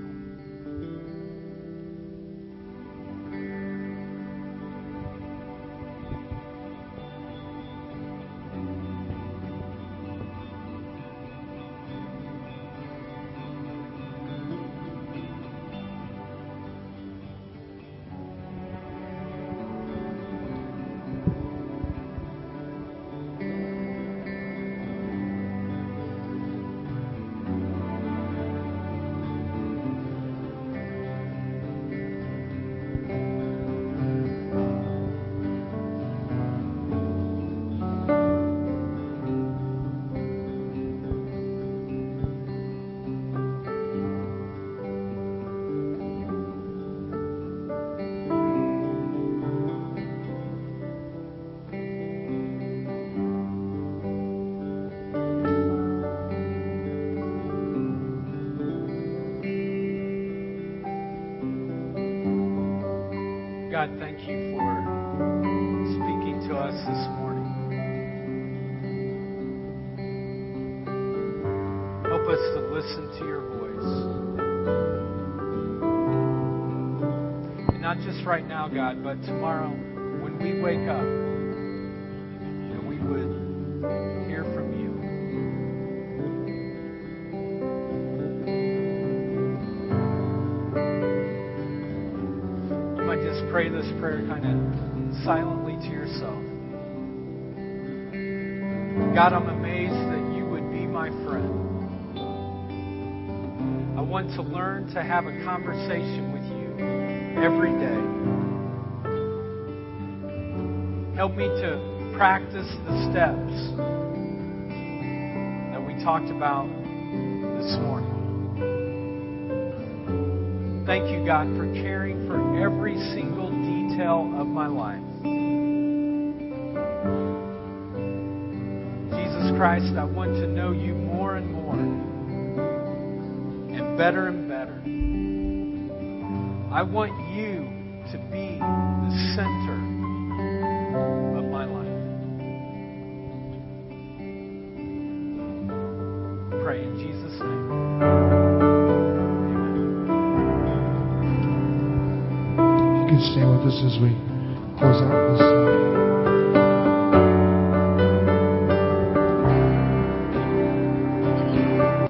[64.17, 64.73] Thank you for
[65.93, 67.45] speaking to us this morning.
[72.03, 73.91] Help us to listen to your voice.
[77.73, 81.26] And not just right now, God, but tomorrow when we wake up,
[93.87, 94.57] this prayer kind of
[95.23, 96.43] silently to yourself.
[99.15, 101.65] God, I'm amazed that you would be my friend.
[103.97, 106.71] I want to learn to have a conversation with you
[107.41, 108.03] every day.
[111.15, 113.53] Help me to practice the steps
[115.71, 116.67] that we talked about
[117.59, 118.17] this morning.
[120.85, 123.36] Thank you, God, for caring for every single
[123.97, 125.01] detail of my life.
[129.09, 131.73] Jesus Christ, I want to know you more and more,
[133.75, 134.79] and better and better.
[136.71, 137.46] I want you